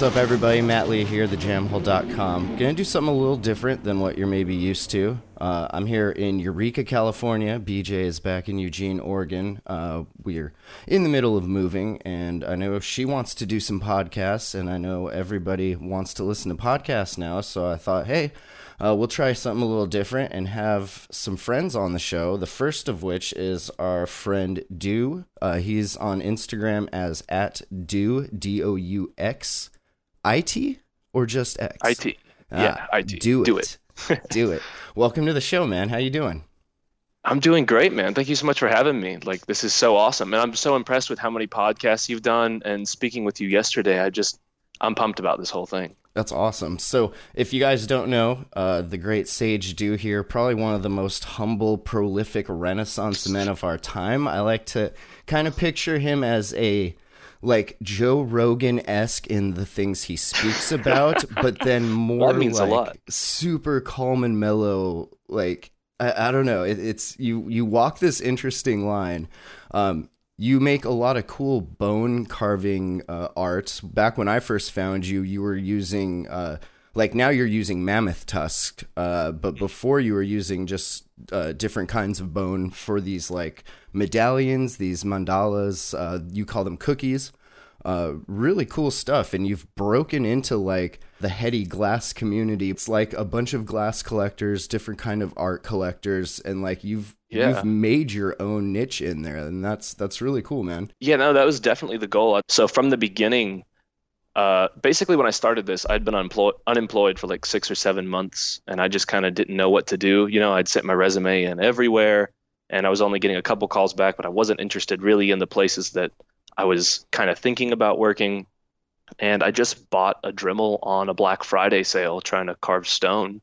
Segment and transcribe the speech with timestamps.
[0.00, 0.62] What's up, everybody?
[0.62, 2.56] Matt Lee here, thejamhole.com.
[2.56, 5.20] Gonna do something a little different than what you're maybe used to.
[5.38, 7.60] Uh, I'm here in Eureka, California.
[7.60, 9.60] BJ is back in Eugene, Oregon.
[9.66, 10.54] Uh, we're
[10.86, 14.70] in the middle of moving, and I know she wants to do some podcasts, and
[14.70, 17.42] I know everybody wants to listen to podcasts now.
[17.42, 18.32] So I thought, hey,
[18.82, 22.38] uh, we'll try something a little different and have some friends on the show.
[22.38, 25.26] The first of which is our friend Doux.
[25.42, 29.68] Uh, he's on Instagram as at Do D O U X
[30.24, 30.80] I T
[31.12, 31.76] or just X.
[31.82, 32.16] IT.
[32.52, 33.20] Yeah, Ah, IT.
[33.20, 33.44] Do, it.
[33.46, 33.78] Do it.
[34.30, 34.62] do it.
[34.94, 35.88] Welcome to the show, man.
[35.88, 36.44] How you doing?
[37.24, 38.14] I'm doing great, man.
[38.14, 39.18] Thank you so much for having me.
[39.18, 40.32] Like, this is so awesome.
[40.34, 42.62] And I'm so impressed with how many podcasts you've done.
[42.64, 44.40] And speaking with you yesterday, I just,
[44.80, 45.96] I'm pumped about this whole thing.
[46.14, 46.78] That's awesome.
[46.78, 50.82] So, if you guys don't know, uh, the great Sage Doux here, probably one of
[50.82, 54.26] the most humble, prolific Renaissance men of our time.
[54.26, 54.92] I like to
[55.26, 56.96] kind of picture him as a
[57.42, 63.80] like Joe Rogan esque in the things he speaks about, but then more like super
[63.80, 65.10] calm and mellow.
[65.28, 67.48] Like I, I don't know, it, it's you.
[67.48, 69.28] You walk this interesting line.
[69.72, 73.80] Um, you make a lot of cool bone carving uh, art.
[73.84, 76.58] Back when I first found you, you were using uh,
[76.94, 81.88] like now you're using mammoth tusk, uh, but before you were using just uh, different
[81.88, 85.94] kinds of bone for these like medallions, these mandalas.
[85.98, 87.32] Uh, you call them cookies.
[87.82, 92.68] Uh, really cool stuff, and you've broken into like the heady glass community.
[92.68, 97.16] It's like a bunch of glass collectors, different kind of art collectors, and like you've
[97.30, 97.48] Yeah.
[97.48, 100.92] you've made your own niche in there, and that's that's really cool, man.
[101.00, 102.38] Yeah, no, that was definitely the goal.
[102.48, 103.64] So from the beginning,
[104.36, 108.06] uh, basically when I started this, I'd been unemployed, unemployed for like six or seven
[108.06, 110.26] months, and I just kind of didn't know what to do.
[110.28, 112.30] You know, I'd sent my resume in everywhere,
[112.68, 115.40] and I was only getting a couple calls back, but I wasn't interested really in
[115.40, 116.12] the places that
[116.56, 118.46] I was kind of thinking about working.
[119.18, 123.40] And I just bought a Dremel on a Black Friday sale trying to carve stone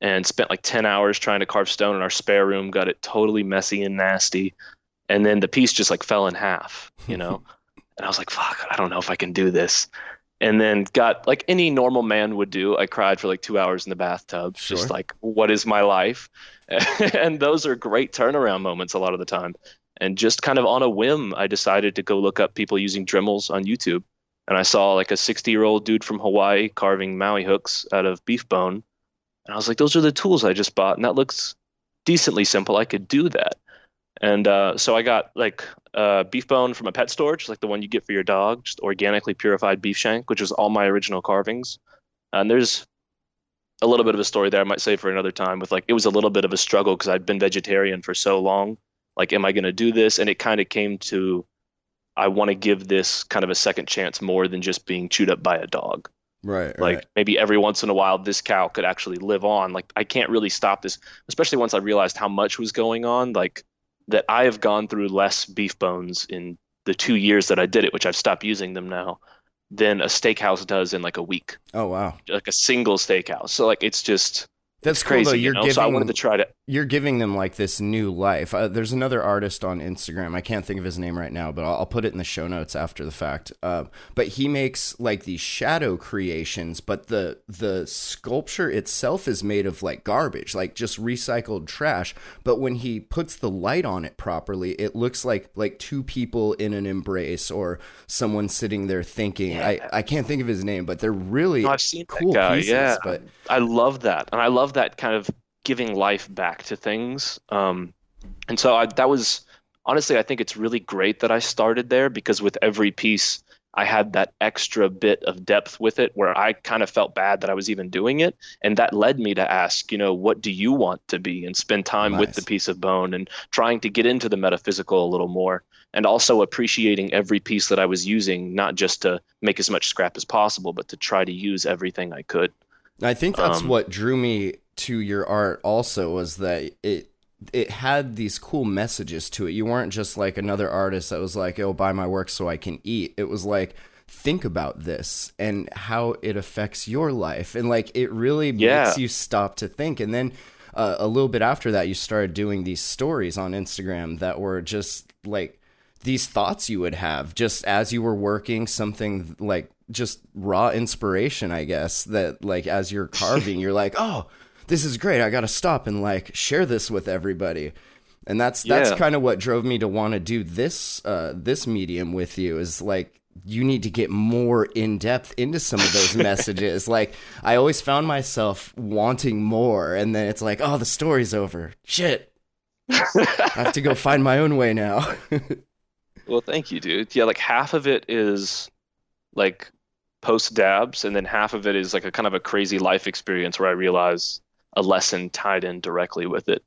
[0.00, 3.00] and spent like 10 hours trying to carve stone in our spare room, got it
[3.02, 4.54] totally messy and nasty.
[5.08, 7.42] And then the piece just like fell in half, you know?
[7.98, 9.88] and I was like, fuck, I don't know if I can do this.
[10.40, 12.78] And then got like any normal man would do.
[12.78, 16.30] I cried for like two hours in the bathtub, just like, what is my life?
[17.14, 19.56] and those are great turnaround moments a lot of the time.
[20.00, 23.04] And just kind of on a whim, I decided to go look up people using
[23.04, 24.04] Dremels on YouTube.
[24.46, 28.06] And I saw like a 60 year old dude from Hawaii carving Maui hooks out
[28.06, 28.84] of beef bone.
[29.46, 30.96] And I was like, those are the tools I just bought.
[30.96, 31.56] And that looks
[32.04, 32.76] decently simple.
[32.76, 33.56] I could do that.
[34.20, 35.64] And uh, so I got like
[35.94, 38.24] uh, beef bone from a pet store, just like the one you get for your
[38.24, 41.78] dog, just organically purified beef shank, which was all my original carvings.
[42.32, 42.86] And there's
[43.80, 45.84] a little bit of a story there I might say for another time with like,
[45.86, 48.76] it was a little bit of a struggle because I'd been vegetarian for so long.
[49.16, 50.18] Like, am I going to do this?
[50.18, 51.44] And it kind of came to,
[52.16, 55.30] I want to give this kind of a second chance more than just being chewed
[55.30, 56.08] up by a dog
[56.44, 56.78] Right.
[56.78, 60.04] like maybe every once in a while this cow could actually live on like i
[60.04, 63.64] can't really stop this especially once i realized how much was going on like
[64.08, 67.84] that i have gone through less beef bones in the two years that i did
[67.84, 69.18] it which i've stopped using them now
[69.70, 71.58] than a steakhouse does in like a week.
[71.74, 73.50] Oh wow, like a single steakhouse.
[73.50, 74.46] So like it's just
[74.82, 75.34] that's it's cool, crazy though.
[75.34, 75.62] you You're know?
[75.62, 78.52] Giving so i wanted to try to you're giving them like this new life.
[78.52, 80.34] Uh, there's another artist on Instagram.
[80.34, 82.24] I can't think of his name right now, but I'll, I'll put it in the
[82.24, 83.50] show notes after the fact.
[83.62, 83.84] Uh,
[84.14, 89.82] but he makes like these shadow creations, but the the sculpture itself is made of
[89.82, 92.14] like garbage, like just recycled trash.
[92.44, 96.52] But when he puts the light on it properly, it looks like like two people
[96.54, 99.58] in an embrace or someone sitting there thinking.
[99.58, 102.50] I I can't think of his name, but they're really No, I've seen cool that
[102.50, 102.56] guy.
[102.56, 102.70] pieces.
[102.72, 105.30] yeah, But I love that, and I love that kind of
[105.64, 107.40] giving life back to things.
[107.48, 107.92] Um,
[108.48, 109.46] and so I, that was
[109.84, 113.42] honestly, I think it's really great that I started there because with every piece,
[113.74, 117.42] I had that extra bit of depth with it where I kind of felt bad
[117.42, 120.40] that I was even doing it, and that led me to ask, you know, what
[120.40, 123.78] do you want to be, and spend time with the piece of bone and trying
[123.80, 125.62] to get into the metaphysical a little more
[125.94, 129.86] and also appreciating every piece that I was using, not just to make as much
[129.86, 132.52] scrap as possible, but to try to use everything I could.
[133.02, 137.10] I think that's Um, what drew me to your art also was that it
[137.52, 139.52] it had these cool messages to it.
[139.52, 142.56] You weren't just like another artist that was like, "Oh, buy my work so I
[142.56, 143.74] can eat." It was like,
[144.08, 148.84] think about this and how it affects your life, and like it really Yeah.
[148.84, 150.00] makes you stop to think.
[150.00, 150.32] And then
[150.74, 154.60] uh, a little bit after that, you started doing these stories on Instagram that were
[154.62, 155.60] just like
[156.04, 161.50] these thoughts you would have just as you were working something like just raw inspiration
[161.50, 164.24] i guess that like as you're carving you're like oh
[164.68, 167.72] this is great i gotta stop and like share this with everybody.
[168.26, 168.96] And that's that's Yeah.
[168.98, 172.58] kind of what drove me to want to do this uh this medium with you
[172.58, 176.86] is like you need to get more in depth into some of those messages.
[176.88, 181.72] Like i always found myself wanting more and then it's like oh the story's over.
[181.84, 182.30] Shit.
[182.90, 185.14] I have to go find my own way now.
[186.26, 187.16] Well, thank you, dude.
[187.16, 188.70] Yeah, like half of it is
[189.34, 189.70] like
[190.20, 193.06] post dabs, and then half of it is like a kind of a crazy life
[193.06, 194.42] experience where I realize
[194.76, 196.62] a lesson tied in directly with it.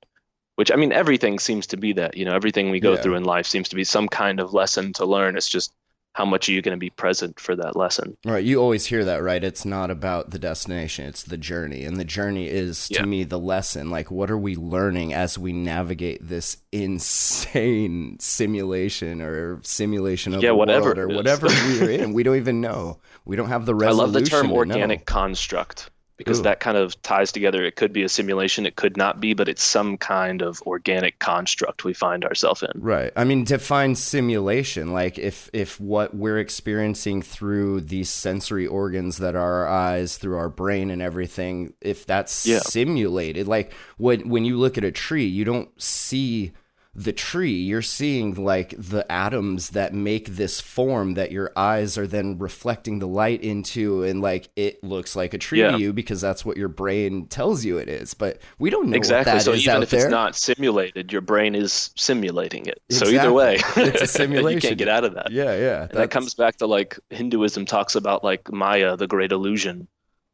[0.56, 2.18] Which I mean, everything seems to be that.
[2.18, 3.02] You know, everything we go Yeah.
[3.02, 5.36] through in life seems to be some kind of lesson to learn.
[5.38, 5.72] It's just
[6.14, 8.18] how much are you going to be present for that lesson?
[8.26, 9.42] Right, you always hear that, right?
[9.42, 11.86] It's not about the destination, it's the journey.
[11.86, 13.06] And the journey is to Yeah.
[13.06, 13.90] me the lesson.
[13.90, 20.50] Like what are we learning as we navigate this insane simulation or simulation of Yeah,
[20.50, 22.14] the whatever world or whatever we're in?
[22.14, 23.00] We don't even know.
[23.26, 24.58] We don't have the resolution I love the term to know.
[24.58, 25.90] organic construct
[26.24, 26.44] because Ooh.
[26.44, 27.64] that kind of ties together.
[27.64, 31.20] It could be a simulation, it could not be, but it's some kind of organic
[31.20, 32.72] construct we find ourselves in.
[32.76, 33.12] Right.
[33.16, 34.94] I mean, define simulation.
[34.94, 40.38] Like if if what we're experiencing through these sensory organs that are our eyes, through
[40.38, 42.60] our brain and everything, if that's Yeah.
[42.60, 46.52] simulated, like when when you look at a tree, you don't see
[46.94, 47.54] the tree.
[47.54, 53.00] You're seeing like the atoms that make this form that your eyes are then reflecting
[53.00, 55.72] the light into, and like it looks like a tree Yeah.
[55.72, 58.14] to you because that's what your brain tells you it is.
[58.14, 59.40] But we don't know Exactly.
[59.40, 60.02] so even if there.
[60.02, 62.82] it's not simulated, your brain is simulating it.
[62.90, 64.58] So either way, It's a simulation.
[64.62, 65.32] you can't get out of that.
[65.32, 65.82] yeah, yeah.
[65.84, 69.88] And that comes back to like Hinduism talks about like Maya, the great illusion,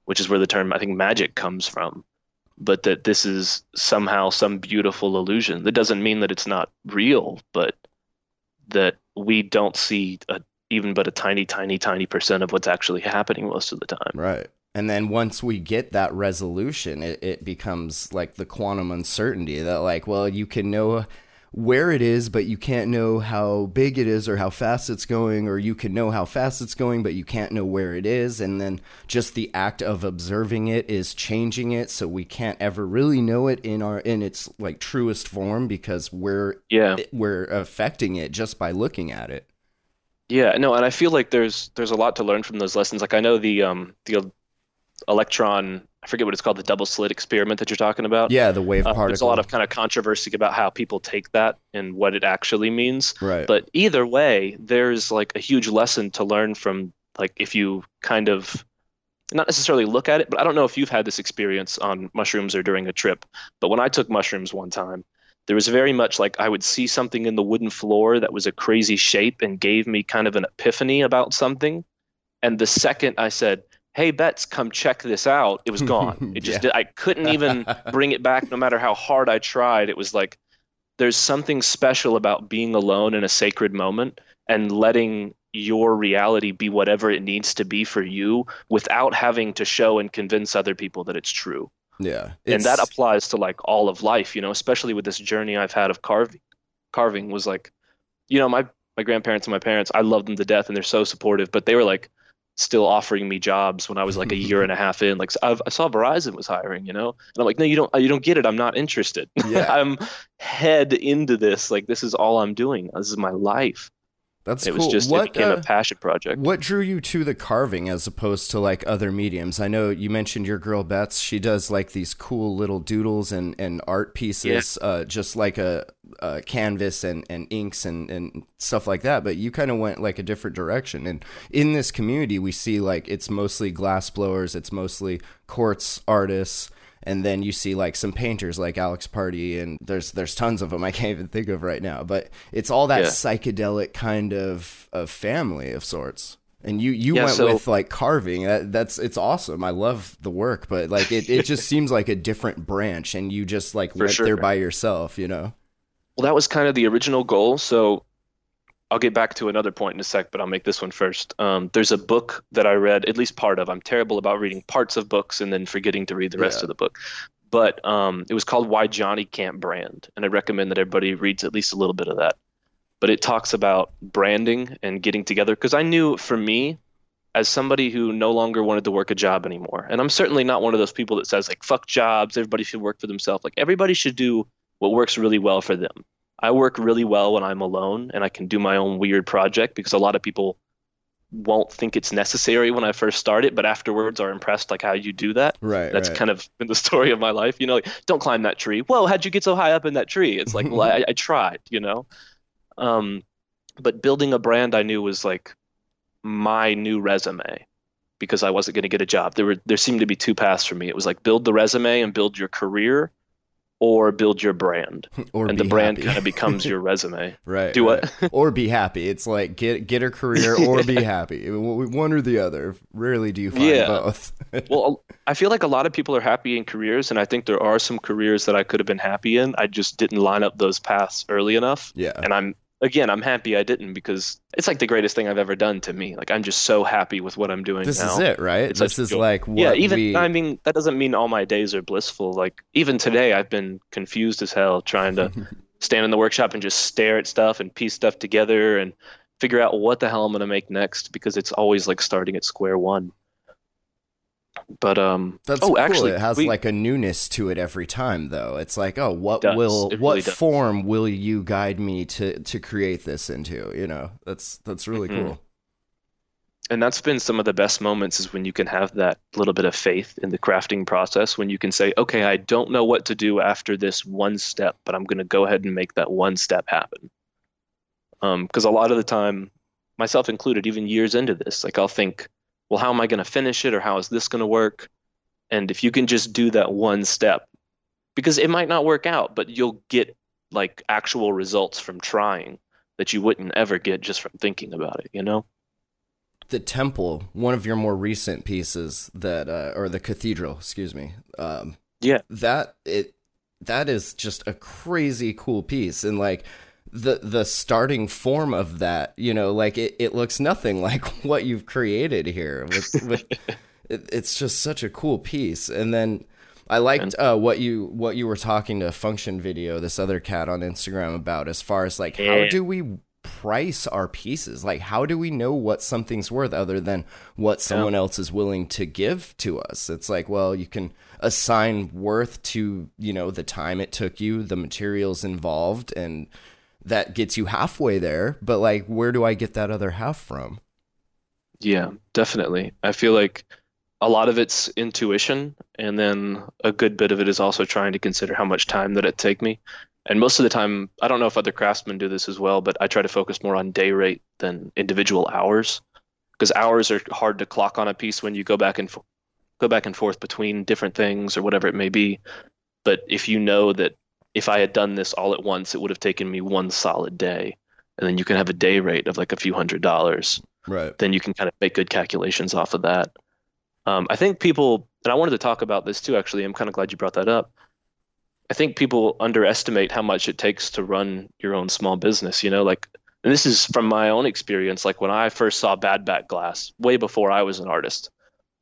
[0.05, 2.03] which is where the term I think magic comes from.
[2.57, 5.63] But that this is somehow some beautiful illusion.
[5.63, 7.75] That doesn't mean that it's not real, but
[8.69, 13.01] that we don't see a, even but a tiny, tiny, tiny percent of what's actually
[13.01, 14.11] happening most of the time.
[14.15, 14.47] Right.
[14.73, 19.77] And then once we get that resolution, it, it becomes like the quantum uncertainty that,
[19.77, 21.05] like, well, you can know
[21.57, 25.05] where it is, but you can't know how big it is or how fast it's
[25.07, 28.05] going, or you can know how fast it's going, but you can't know where it
[28.05, 28.39] is.
[28.39, 32.85] And then just the act of observing it is changing it, so we can't ever
[32.85, 36.97] really know it in our in its like truest form because we're Yeah.
[37.11, 39.49] we're affecting it just by looking at it.
[40.29, 43.01] Yeah, no, and I feel like there's there's a lot to learn from those lessons.
[43.01, 44.31] Like I know the um the
[45.07, 48.31] electron, I forget what it's called, the double slit experiment that you're talking about.
[48.31, 49.07] Yeah, the wave Uh, particle.
[49.07, 52.23] there's a lot of kind of controversy about how people take that and what it
[52.23, 53.13] actually means.
[53.21, 53.45] right.
[53.45, 58.29] But either way, there's like a huge lesson to learn from like if you kind
[58.29, 58.63] of
[59.33, 62.09] not necessarily look at it, but I don't know if you've had this experience on
[62.13, 63.25] mushrooms or during a trip.
[63.59, 65.03] But when I took mushrooms one time,
[65.47, 68.47] there was very much like I would see something in the wooden floor that was
[68.47, 71.83] a crazy shape and gave me kind of an epiphany about something.
[72.41, 73.63] And the second I said,
[73.97, 76.31] "Hey, Betts, come check this out," it was gone.
[76.35, 76.71] It just Yeah.
[76.73, 79.89] I couldn't even bring it back, no matter how hard I tried.
[79.89, 80.37] It was like
[80.99, 86.69] there's something special about being alone in a sacred moment and letting your reality be
[86.69, 91.03] whatever it needs to be for you without having to show and convince other people
[91.03, 91.69] that it's true.
[91.99, 92.33] yeah.
[92.45, 95.73] and that applies to like all of life, you know, especially with this journey I've
[95.73, 96.41] had of carving.
[96.93, 97.71] Carving was like,
[98.29, 100.83] you know, my my grandparents and my parents, I love them to death and they're
[100.83, 102.09] so supportive, but they were like
[102.57, 105.17] still offering me jobs when I was like a year and a half in.
[105.17, 107.89] Like I've, I saw Verizon was hiring, you know, and I'm like, no, you don't,
[107.95, 108.45] you don't get it.
[108.45, 109.29] I'm not interested.
[109.47, 109.71] Yeah.
[109.71, 109.97] I'm
[110.39, 111.71] head into this.
[111.71, 112.89] Like this is all I'm doing.
[112.93, 113.89] This is my life.
[114.47, 114.85] That's it cool.
[114.85, 116.39] was just what, it became uh, a passion project.
[116.39, 119.59] What drew you to the carving as opposed to like other mediums?
[119.59, 121.19] I know you mentioned your girl Bets.
[121.19, 125.85] She does like these cool little doodles and, and art pieces, uh, just like a,
[126.19, 129.25] a canvas and, and inks and, and stuff like that.
[129.25, 131.05] But you kind of went like a different direction.
[131.07, 136.69] And in this community, we see like it's mostly glass blowers, it's mostly quartz artists.
[137.03, 140.69] And then you see like some painters like Alex Pardee, and there's there's tons of
[140.71, 142.03] them I can't even think of right now.
[142.03, 143.07] But it's all that Yeah.
[143.07, 146.37] psychedelic kind of of family of sorts.
[146.63, 148.43] And you you Yeah, went so- with like carving.
[148.43, 149.63] That, that's it's awesome.
[149.63, 153.31] I love the work, but like it, it just seems like a different branch, and
[153.31, 154.25] you just like went sure.
[154.25, 155.17] there by yourself.
[155.17, 155.53] You know?
[156.17, 157.57] Well, that was kind of the original goal.
[157.59, 158.03] So
[158.89, 161.33] I'll get back to another point in a sec, but I'll make this one first.
[161.39, 163.69] Um, there's a book that I read, at least part of.
[163.69, 166.63] I'm terrible about reading parts of books and then forgetting to read the rest Yeah.
[166.63, 166.97] of the book.
[167.49, 171.45] but um, it was called Why Johnny Can't Brand, and I recommend that everybody reads
[171.45, 172.35] at least a little bit of that.
[172.99, 176.77] But it talks about branding and getting together because I knew for me,
[177.35, 180.61] as somebody who no longer wanted to work a job anymore, and I'm certainly not
[180.61, 183.43] one of those people that says like fuck jobs, everybody should work for themselves.
[183.45, 184.45] Like everybody should do
[184.79, 186.03] what works really well for them.
[186.39, 189.75] I work really well when I'm alone and I can do my own weird project
[189.75, 190.57] because a lot of people
[191.31, 194.93] won't think it's necessary when I first start it, but afterwards are impressed like how
[194.93, 195.57] you do that.
[195.61, 195.91] Right.
[195.91, 196.17] That's right.
[196.17, 197.59] kind of been the story of my life.
[197.59, 198.81] You know, like, don't climb that tree.
[198.81, 200.39] Whoa, how'd you get so high up in that tree?
[200.39, 202.05] It's like, well, I, I tried, you know?
[202.77, 203.23] Um,
[203.79, 205.55] but building a brand I knew was like
[206.23, 207.65] my new resume
[208.19, 209.35] because I wasn't going to get a job.
[209.35, 210.87] There were, there seemed to be two paths for me.
[210.87, 213.11] It was like build the resume and build your career
[213.79, 215.07] or build your brand.
[215.33, 217.35] or and the brand kind of becomes your resume.
[217.45, 217.73] right.
[217.73, 218.11] Do what?
[218.21, 218.29] right.
[218.33, 219.07] or be happy.
[219.09, 221.49] It's like get get a career or be happy.
[221.49, 222.75] One or the other.
[222.93, 223.87] Rarely do you find Yeah.
[223.87, 224.31] both.
[224.69, 227.45] well, I feel like a lot of people are happy in careers, and I think
[227.45, 229.53] there are some careers that I could have been happy in.
[229.57, 231.91] I just didn't line up those paths early enough.
[231.95, 232.13] yeah.
[232.15, 235.55] And I'm again, I'm happy I didn't because it's like the greatest thing I've ever
[235.55, 236.15] done to me.
[236.15, 238.13] Like I'm just so happy with what I'm doing This now.
[238.13, 238.63] is it, right?
[238.69, 239.17] It's this is joy.
[239.17, 242.33] like what yeah, even we I mean that doesn't mean all my days are blissful.
[242.33, 245.31] Like even today, I've been confused as hell trying to
[245.79, 248.93] stand in the workshop and just stare at stuff and piece stuff together and
[249.39, 252.43] figure out what the hell I'm gonna make next because it's always like starting at
[252.45, 253.11] square one.
[254.81, 255.79] But um, That's oh, cool.
[255.79, 258.57] actually, it has we- like a newness to it every time, though.
[258.57, 259.55] It's like, oh, what does.
[259.55, 260.33] will, what does.
[260.33, 263.71] form will you guide me to to create this into?
[263.75, 265.25] You know, that's that's really Mhm.
[265.27, 265.41] cool.
[266.69, 269.53] and that's been some of the best moments is when you can have that little
[269.53, 272.83] bit of faith in the crafting process when you can say okay i don't know
[272.83, 275.93] what to do after this one step but i'm going to go ahead and make
[275.93, 277.09] that one step happen
[278.19, 279.49] because a lot of the time
[279.97, 282.27] myself included even years into this like i'll think
[282.69, 284.89] well how am i going to finish it or how is this going to work
[285.49, 287.47] and if you can just do that one step
[288.15, 290.15] because it might not work out but you'll get
[290.51, 292.57] like actual results from trying
[292.97, 295.45] that you wouldn't ever get just from thinking about it you know
[296.49, 301.13] The temple, one of your more recent pieces that, uh, or the cathedral, excuse me.
[301.37, 302.21] Um, Yeah.
[302.29, 303.13] that it
[303.61, 306.45] that is just a crazy cool piece, and like
[306.91, 311.45] the the starting form of that, you know, like it, it looks nothing like what
[311.45, 312.65] you've created here.
[312.65, 313.23] With, with
[313.89, 316.25] it, it's just such a cool piece, and then.
[316.69, 320.49] I liked uh, what you what you were talking to Function Video, this other cat
[320.49, 324.63] on Instagram about, as far as like how do we price our pieces?
[324.65, 328.67] Like how do we know what something's worth other than what someone else is willing
[328.67, 329.89] to give to us?
[329.89, 334.43] It's like, well, you can assign worth to you know the time it took you,
[334.43, 336.27] the materials involved, and
[336.87, 338.37] that gets you halfway there.
[338.41, 340.59] But like, where do I get that other half from?
[341.59, 342.73] Yeah, definitely.
[342.83, 343.45] I feel like
[343.99, 347.93] a lot of it's intuition, and then a good bit of it is also trying
[347.93, 349.59] to consider how much time that it take me.
[350.05, 352.61] And most of the time, I don't know if other craftsmen do this as well,
[352.61, 355.81] but I try to focus more on day rate than individual hours,
[356.33, 359.03] because hours are hard to clock on a piece when you go back and fo-
[359.59, 362.19] go back and forth between different things or whatever it may be.
[362.85, 363.95] But if you know that
[364.37, 367.17] if I had done this all at once, it would have taken me one solid
[367.17, 367.57] day,
[367.97, 370.97] and then you can have a day rate of like a few hundred dollars Right.
[370.97, 373.11] then you can kind of make good calculations off of that.
[373.85, 376.43] Um, I think people, and I wanted to talk about this too, actually.
[376.43, 377.51] I'm kind of glad you brought that up.
[378.51, 382.43] I think people underestimate how much it takes to run your own small business.
[382.43, 382.87] You know, like,
[383.23, 384.83] and this is from my own experience.
[384.85, 388.09] Like when I first saw Bad Back Glass, way before I was an artist,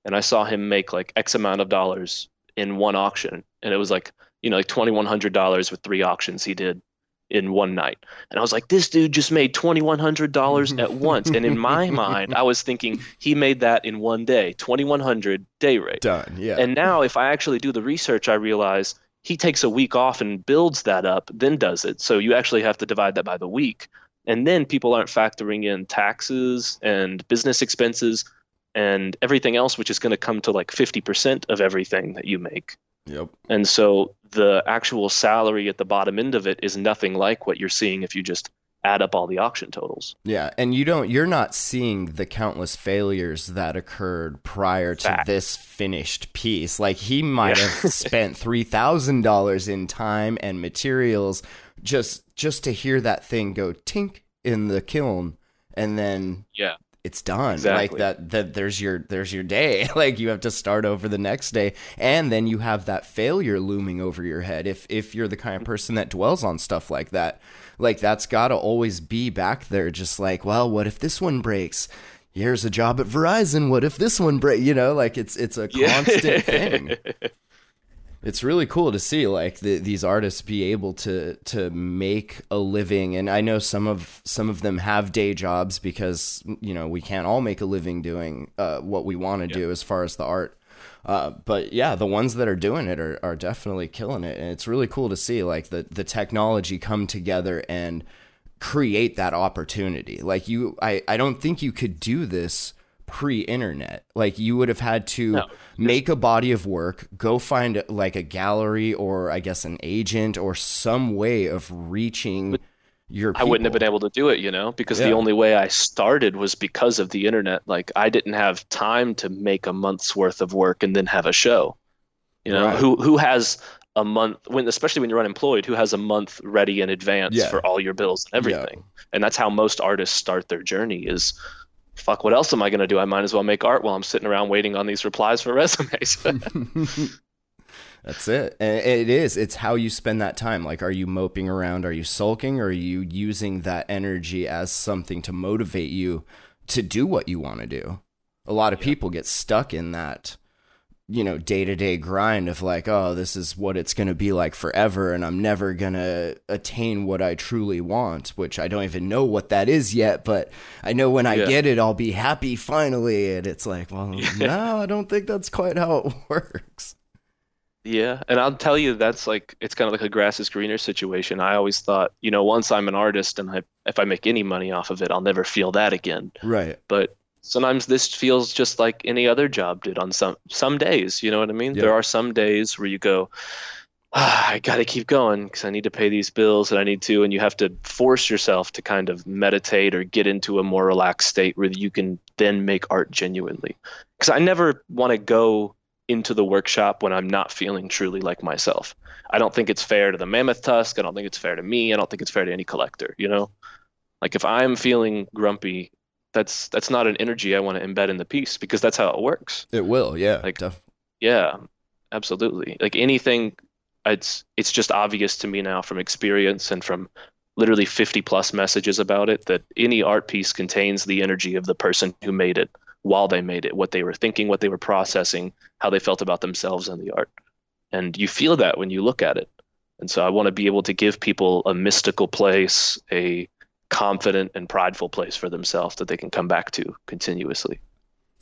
[0.06, 3.78] and I saw him make like X amount of dollars in one auction, and it
[3.78, 6.82] was like, you know, like $2,100 with three auctions he did
[7.30, 7.98] in one night.
[8.30, 11.30] And I was like, this dude just made $2,100 at once.
[11.30, 15.80] And in my mind, I was thinking he made that in one day, 2,100 day
[15.80, 16.02] rate.
[16.02, 16.36] Done.
[16.38, 16.58] Yeah.
[16.60, 20.22] And now, if I actually do the research, I realize he takes a week off
[20.22, 22.00] and builds that up, then does it.
[22.00, 23.88] So you actually have to divide that by the week.
[24.28, 28.26] And then people aren't factoring in taxes and business expenses
[28.76, 32.38] and everything else, which is going to come to like 50% of everything that you
[32.38, 32.76] make.
[33.08, 33.30] yep.
[33.50, 37.58] And so the actual salary at the bottom end of it is nothing like what
[37.60, 38.50] you're seeing if you just
[38.84, 40.16] add up all the auction totals.
[40.26, 45.26] Yeah, and you don't you're not seeing the countless failures that occurred prior to Fact.
[45.26, 46.80] this finished piece.
[46.80, 47.68] Like he might Yeah.
[47.68, 51.42] have spent $3,000 in time and materials
[51.82, 55.38] just just to hear that thing go tink in the kiln
[55.74, 56.76] and then Yeah.
[57.06, 57.54] It's done.
[57.54, 57.88] Exactly.
[57.88, 59.88] like that that there's your there's your day.
[59.96, 61.74] Like you have to start over the next day.
[61.98, 64.66] And then you have that failure looming over your head.
[64.68, 67.42] If if you're the kind of person that dwells on stuff like that
[67.78, 71.42] like that's got to always be back there just like well what if this one
[71.42, 71.88] breaks?
[72.32, 73.70] Here's a job at Verizon.
[73.70, 76.96] What if this one break you know like it's it's a constant thing
[78.26, 82.58] it's really cool to see like the, these artists be able to to make a
[82.58, 83.16] living.
[83.16, 87.02] And i know some of some of them have day jobs because you know we
[87.02, 90.16] can't all make a living doing uh, what we want to do as far as
[90.16, 90.58] the art.
[91.06, 94.40] Uh, but yeah the ones that are doing it are, are definitely killing it.
[94.40, 98.04] And it's really cool to see like the the technology come together and
[98.60, 100.18] create that opportunity.
[100.18, 102.74] Like you i i don't think you could do this
[103.06, 105.48] pre-internet like you would have had to No.
[105.78, 110.38] make a body of work go find like a gallery or i guess an agent
[110.38, 112.58] or some way of reaching
[113.08, 115.06] your I wouldn't have been able to do it, you know, because Yeah.
[115.10, 117.62] the only way I started was because of the internet.
[117.68, 121.28] Like I didn't have time to make a month's worth of work and then have
[121.28, 121.78] a show.
[122.46, 122.76] You know, Right.
[122.80, 123.60] who who has
[123.96, 127.48] a month when especially when you're unemployed, who has a month ready in advance Yeah.
[127.50, 128.84] for all your bills and everything.
[129.14, 131.32] And that's how most artists start their journey is
[131.96, 133.00] fuck, what else am I going to do?
[133.00, 135.54] I might as well make art while I'm sitting around waiting on these replies for
[135.56, 136.18] resumes.
[138.04, 138.56] That's it.
[138.60, 139.36] It is.
[139.36, 140.64] It's how you spend that time.
[140.64, 141.86] Like, are you moping around?
[141.86, 142.60] Are you sulking?
[142.60, 146.24] Or are you using that energy as something to motivate you
[146.68, 148.00] to do what you want to do?
[148.46, 150.38] A lot of people get stuck in that,
[151.08, 154.16] you know, day to day grind of like, oh, this is what it's going to
[154.16, 155.14] be like forever.
[155.14, 159.24] And I'm never going to attain what I truly want, which I don't even know
[159.24, 160.24] what that is yet.
[160.24, 160.50] But
[160.84, 161.46] I know when I Yeah.
[161.46, 163.36] get it, I'll be happy finally.
[163.38, 164.08] And it's like, well,
[164.38, 166.96] no, I don't think that's quite how it works.
[167.84, 170.80] Yeah, and I'll tell you that's like it's kind of like a grass is greener
[170.80, 171.40] situation.
[171.40, 174.42] I always thought, you know, once I'm an artist and I if I make any
[174.42, 176.32] money off of it, I'll never feel that again.
[176.42, 176.80] Right.
[176.88, 181.32] But sometimes this feels just like any other job did on some some days, you
[181.32, 181.76] know what I mean?
[181.76, 181.84] Yeah.
[181.84, 183.30] There are some days where you go,
[184.14, 186.84] ah, I got to keep going because I need to pay these bills and I
[186.84, 190.60] need to and you have to force yourself to kind of meditate or get into
[190.60, 193.78] a more relaxed state where you can then make art genuinely.
[194.20, 195.76] Cuz I never want to go
[196.08, 198.96] into the workshop when I'm not feeling truly like myself.
[199.30, 201.00] I don't think it's fair to the mammoth tusk.
[201.00, 201.94] I don't think it's fair to me.
[201.94, 203.50] I don't think it's fair to any collector, you know?
[204.22, 205.92] Like if I'm feeling grumpy,
[206.36, 209.10] that's that's not an energy I want to embed in the piece because that's how
[209.10, 209.66] it works.
[209.72, 210.42] It will, yeah.
[210.44, 210.82] Like- def-
[211.20, 211.56] Yeah,
[212.12, 212.78] absolutely.
[212.80, 213.56] Like anything
[214.06, 217.10] it's it's just obvious to me now from experience and from
[217.58, 221.74] literally 50 plus messages about it that any art piece contains the energy of the
[221.74, 222.70] person who made it
[223.02, 226.22] while they made it, what they were thinking, what they were processing, how they felt
[226.22, 227.30] about themselves and the art.
[227.92, 229.50] And you feel that when you look at it.
[230.00, 233.48] And so I want to be able to give people a mystical place, a
[233.90, 237.80] confident and prideful place for themselves that they can come back to continuously.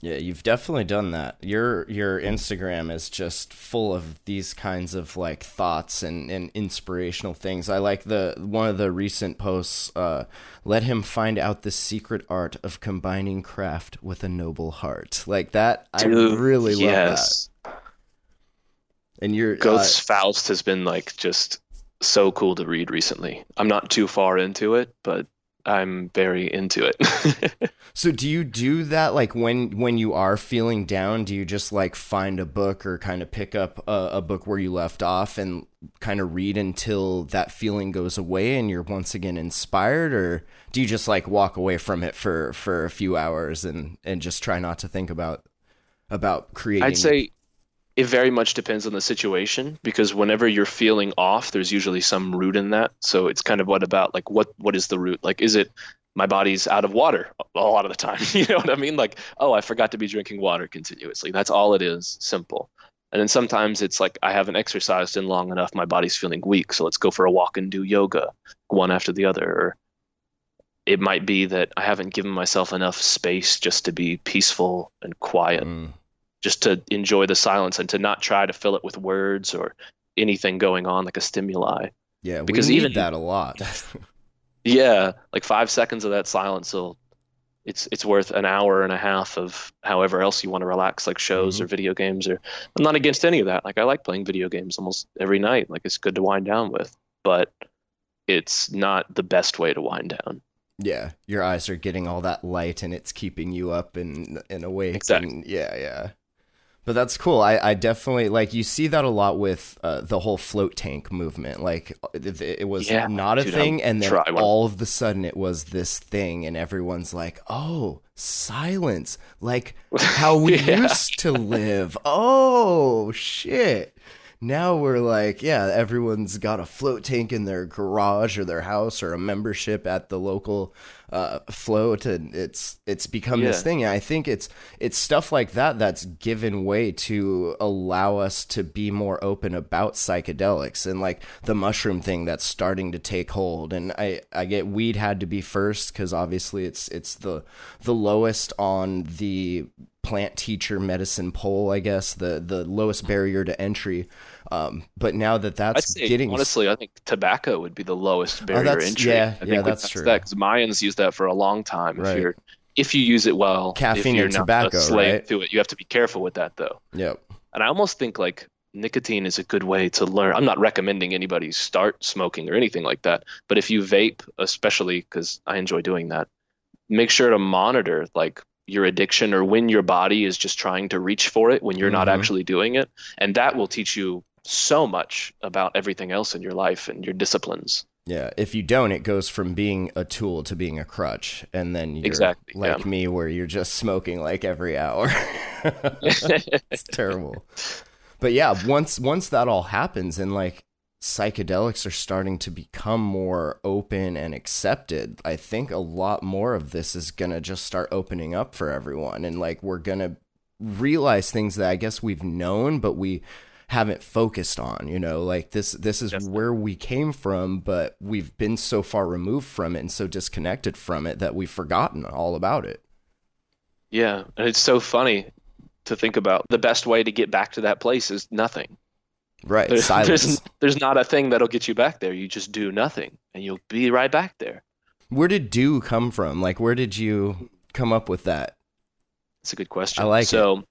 [0.04, 1.38] yeah, you've definitely done that.
[1.42, 7.34] Your your Instagram is just full of these kinds of like thoughts and, and inspirational
[7.34, 7.70] things.
[7.70, 10.26] I like the one of the recent posts, uh,
[10.66, 15.24] let him find out the secret art of combining craft with a noble heart.
[15.26, 17.18] Like that I Dude, really love
[17.64, 17.74] that.
[19.22, 21.62] And you're uh, Faust has been like just
[22.02, 23.46] so cool to read recently.
[23.56, 25.28] I'm not too far into it, but
[25.66, 27.72] I'm very into it.
[27.96, 31.26] So do you do that like when when you are feeling down?
[31.26, 34.48] Do you just like find a book or kind of pick up a, a book
[34.48, 35.68] where you left off and
[36.00, 40.82] kind of read until that feeling goes away and you're once again inspired, or do
[40.82, 44.42] you just like walk away from it for for a few hours and and just
[44.42, 45.46] try not to think about
[46.10, 46.88] about creating?
[46.88, 47.30] I'd say
[47.96, 52.36] it very much depends on the situation because whenever you're feeling off, there's usually some
[52.36, 52.92] root in that.
[53.02, 55.20] So it's kind of what about like what what is the root?
[55.24, 55.72] Like is it
[56.16, 58.20] my body's out of water a lot of the time?
[58.34, 58.96] You know what I mean?
[58.96, 61.32] Like, oh, I forgot to be drinking water continuously.
[61.32, 62.70] That's all it is, simple.
[63.12, 66.74] And then sometimes it's like I haven't exercised in long enough, my body's feeling weak,
[66.74, 68.30] so let's go for a walk and do yoga,
[68.70, 69.46] one after the other.
[69.46, 69.76] Or
[70.88, 75.18] it might be that I haven't given myself enough space just to be peaceful and
[75.20, 75.94] quiet Mm,
[76.44, 79.74] just to enjoy the silence and to not try to fill it with words or
[80.18, 81.88] anything going on like a stimuli.
[82.22, 83.62] yeah, because even- that a lot.
[84.66, 86.98] Yeah, like five seconds of that silence will
[87.66, 91.08] it's it's worth an hour and a half of however else you want to relax,
[91.08, 91.64] like shows mm-hmm.
[91.64, 92.40] or video games or
[92.78, 93.64] I'm not against any of that.
[93.64, 95.70] Like I like playing video games almost every night.
[95.70, 96.96] Like it's good to wind down with.
[97.24, 97.54] But
[98.28, 100.42] it's not the best way to wind down.
[100.80, 104.64] yeah, your eyes are getting all that light and it's keeping you up and and
[104.64, 104.96] awake.
[104.96, 105.30] Exactly.
[105.30, 106.10] and- yeah, yeah.
[106.86, 107.40] But that's cool.
[107.40, 111.12] I, I definitely like you see that a lot with uh, the whole float tank
[111.12, 111.62] movement.
[111.64, 115.24] Like it, it was Yeah, not a dude, thing, and then all of the sudden
[115.24, 119.18] it was this thing, and everyone's like, "Oh, silence!
[119.40, 120.82] Like how we Yeah.
[120.82, 123.98] used to live." Oh shit!
[124.42, 129.02] now we're like, yeah, everyone's got a float tank in their garage or their house
[129.02, 130.74] or a membership at the local
[131.14, 133.84] uh, float, and it's it's become this thing.
[133.84, 134.50] And I think it's
[134.80, 139.94] it's stuff like that that's given way to allow us to be more open about
[139.94, 143.74] psychedelics and like the mushroom thing that's starting to take hold.
[143.74, 147.44] And I I get weed had to be first because obviously it's it's the
[147.82, 149.68] the lowest on the
[150.02, 154.10] plant teacher medicine poll, I guess the the lowest barrier to entry.
[154.54, 158.46] Um, but now that that's say getting honestly, I think tobacco would be the lowest
[158.46, 159.12] barrier that's- entry.
[159.12, 160.04] yeah, I yeah, think that's true.
[160.04, 161.98] because Mayans used that for a long time.
[161.98, 162.16] Right.
[162.18, 162.36] If you're
[162.76, 165.28] if you use it well, Caffeine if you're and not tobacco, right?
[165.28, 166.80] to it, you have to be careful with that though.
[166.94, 167.20] yep.
[167.54, 170.36] And I almost think like nicotine is a good way to learn.
[170.36, 175.02] I'm not recommending anybody start smoking or anything like that, but if you vape, especially
[175.02, 176.28] because I enjoy doing that,
[176.90, 181.00] make sure to monitor like your addiction or when your body is just trying to
[181.00, 182.14] reach for it when you're not Mhm.
[182.16, 182.90] actually doing it,
[183.20, 187.14] and that will teach you so much about everything else in your life and your
[187.14, 187.86] disciplines.
[188.06, 191.74] Yeah, if you don't, it goes from being a tool to being a crutch, and
[191.74, 192.86] then you're Exactly, like yeah.
[192.86, 195.10] me, where you're just smoking like every hour.
[196.02, 197.46] it's terrible.
[198.20, 200.66] But yeah, once once that all happens, and like
[201.02, 206.72] psychedelics are starting to become more open and accepted, I think a lot more of
[206.72, 210.18] this is gonna just start opening up for everyone, and like we're gonna
[210.60, 213.22] realize things that I guess we've known, but we
[213.74, 216.34] haven't focused on you know like this this is Definitely.
[216.36, 220.78] where we came from but we've been so far removed from it and so disconnected
[220.78, 222.84] from it that we've forgotten all about it
[223.92, 225.32] Yeah, and it's so funny
[225.86, 226.46] to think about.
[226.50, 228.78] The best way to get back to that place is nothing.
[229.46, 232.14] right There's, silence there's there's not a thing that'll get you back there.
[232.14, 234.64] You just do nothing, and you'll be right back there.
[235.10, 238.58] where did do come from like where did you come up with that
[239.44, 240.04] It's a good question.
[240.04, 240.66] I like so, it.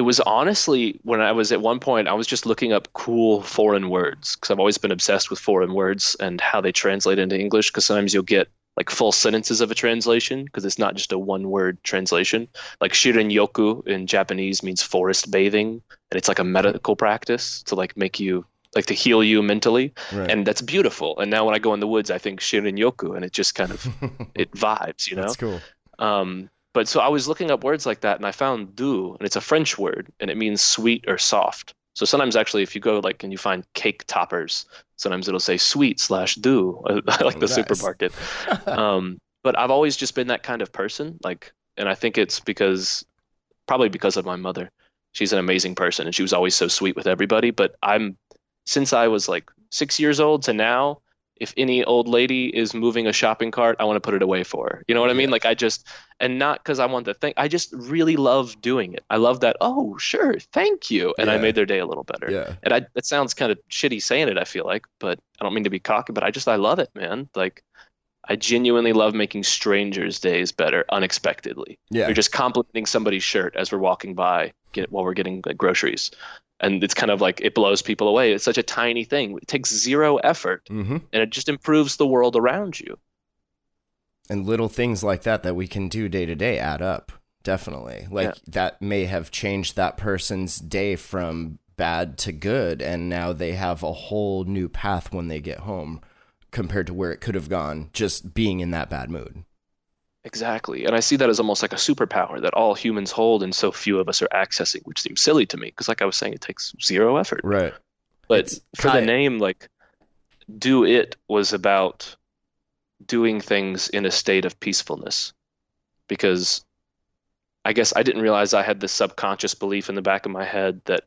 [0.00, 3.90] Was honestly when I was at one point, I was just looking up cool foreign
[3.90, 7.70] words because I've always been obsessed with foreign words and how they translate into English.
[7.70, 11.18] Because sometimes you'll get like full sentences of a translation because it's not just a
[11.18, 12.48] one word translation.
[12.80, 15.80] Like shirin yoku in Japanese means forest bathing,
[16.10, 19.92] and it's like a medical practice to like make you like to heal you mentally
[20.12, 22.76] right and that's beautiful and now when i go in the woods i think shirin
[22.76, 23.86] yoku and it just kind of
[24.34, 25.60] it vibes you know that's cool
[25.98, 29.24] um, but so I was looking up words like that, and I found doux, and
[29.24, 31.72] it's a French word, and it means sweet or soft.
[31.94, 35.56] So sometimes actually, if you go like and you find cake toppers, sometimes it'll say
[35.56, 36.82] sweet slash doux,
[37.20, 37.54] like the Nice.
[37.54, 38.12] supermarket.
[38.66, 42.40] um, but I've always just been that kind of person, like, and I think it's
[42.40, 43.04] because
[43.66, 44.70] probably because of my mother.
[45.12, 47.52] She's an amazing person, and she was always so sweet with everybody.
[47.52, 48.16] But I'm
[48.66, 51.02] since I was like six years old to now,
[51.36, 54.44] if any old lady is moving a shopping cart, I want to put it away
[54.44, 54.84] for her.
[54.86, 55.30] You know what I mean?
[55.30, 55.86] Like I just,
[56.20, 57.34] and not because I want the thing.
[57.36, 59.04] I just really love doing it.
[59.10, 59.56] I love that.
[59.60, 62.30] Oh, sure, thank you, and I made their day a little better.
[62.30, 64.38] yeah And I, it sounds kind of shitty saying it.
[64.38, 66.78] I feel like, but I don't mean to be cocky, but I just I love
[66.78, 67.28] it, man.
[67.34, 67.64] Like.
[68.26, 71.78] I genuinely love making strangers' days better unexpectedly.
[71.90, 75.58] yeah You're just complimenting somebody's shirt as we're walking by get, while we're getting like,
[75.58, 76.10] groceries.
[76.60, 78.32] And it's kind of like it blows people away.
[78.32, 79.36] It's such a tiny thing.
[79.36, 82.96] It takes zero effort hmm and it just improves the world around you.
[84.30, 87.12] and little things like that that we can do day to day add up
[87.42, 88.34] definitely like Yeah.
[88.46, 93.82] that may have changed that person's day from bad to good and now they have
[93.82, 96.00] a whole new path when they get home
[96.52, 99.44] compared to where it could have gone just being in that bad mood
[100.24, 100.86] Exactly.
[100.86, 103.70] And I see that as almost like a superpower that all humans hold and so
[103.70, 106.32] few of us are accessing, which seems silly to me because, like I was saying,
[106.32, 107.42] it takes zero effort.
[107.44, 107.74] right
[108.26, 109.68] But It's for the name, like,
[110.58, 112.16] do it was about
[113.06, 115.34] doing things in a state of peacefulness.
[116.08, 116.64] Because
[117.64, 120.44] I guess I didn't realize I had this subconscious belief in the back of my
[120.44, 121.04] head that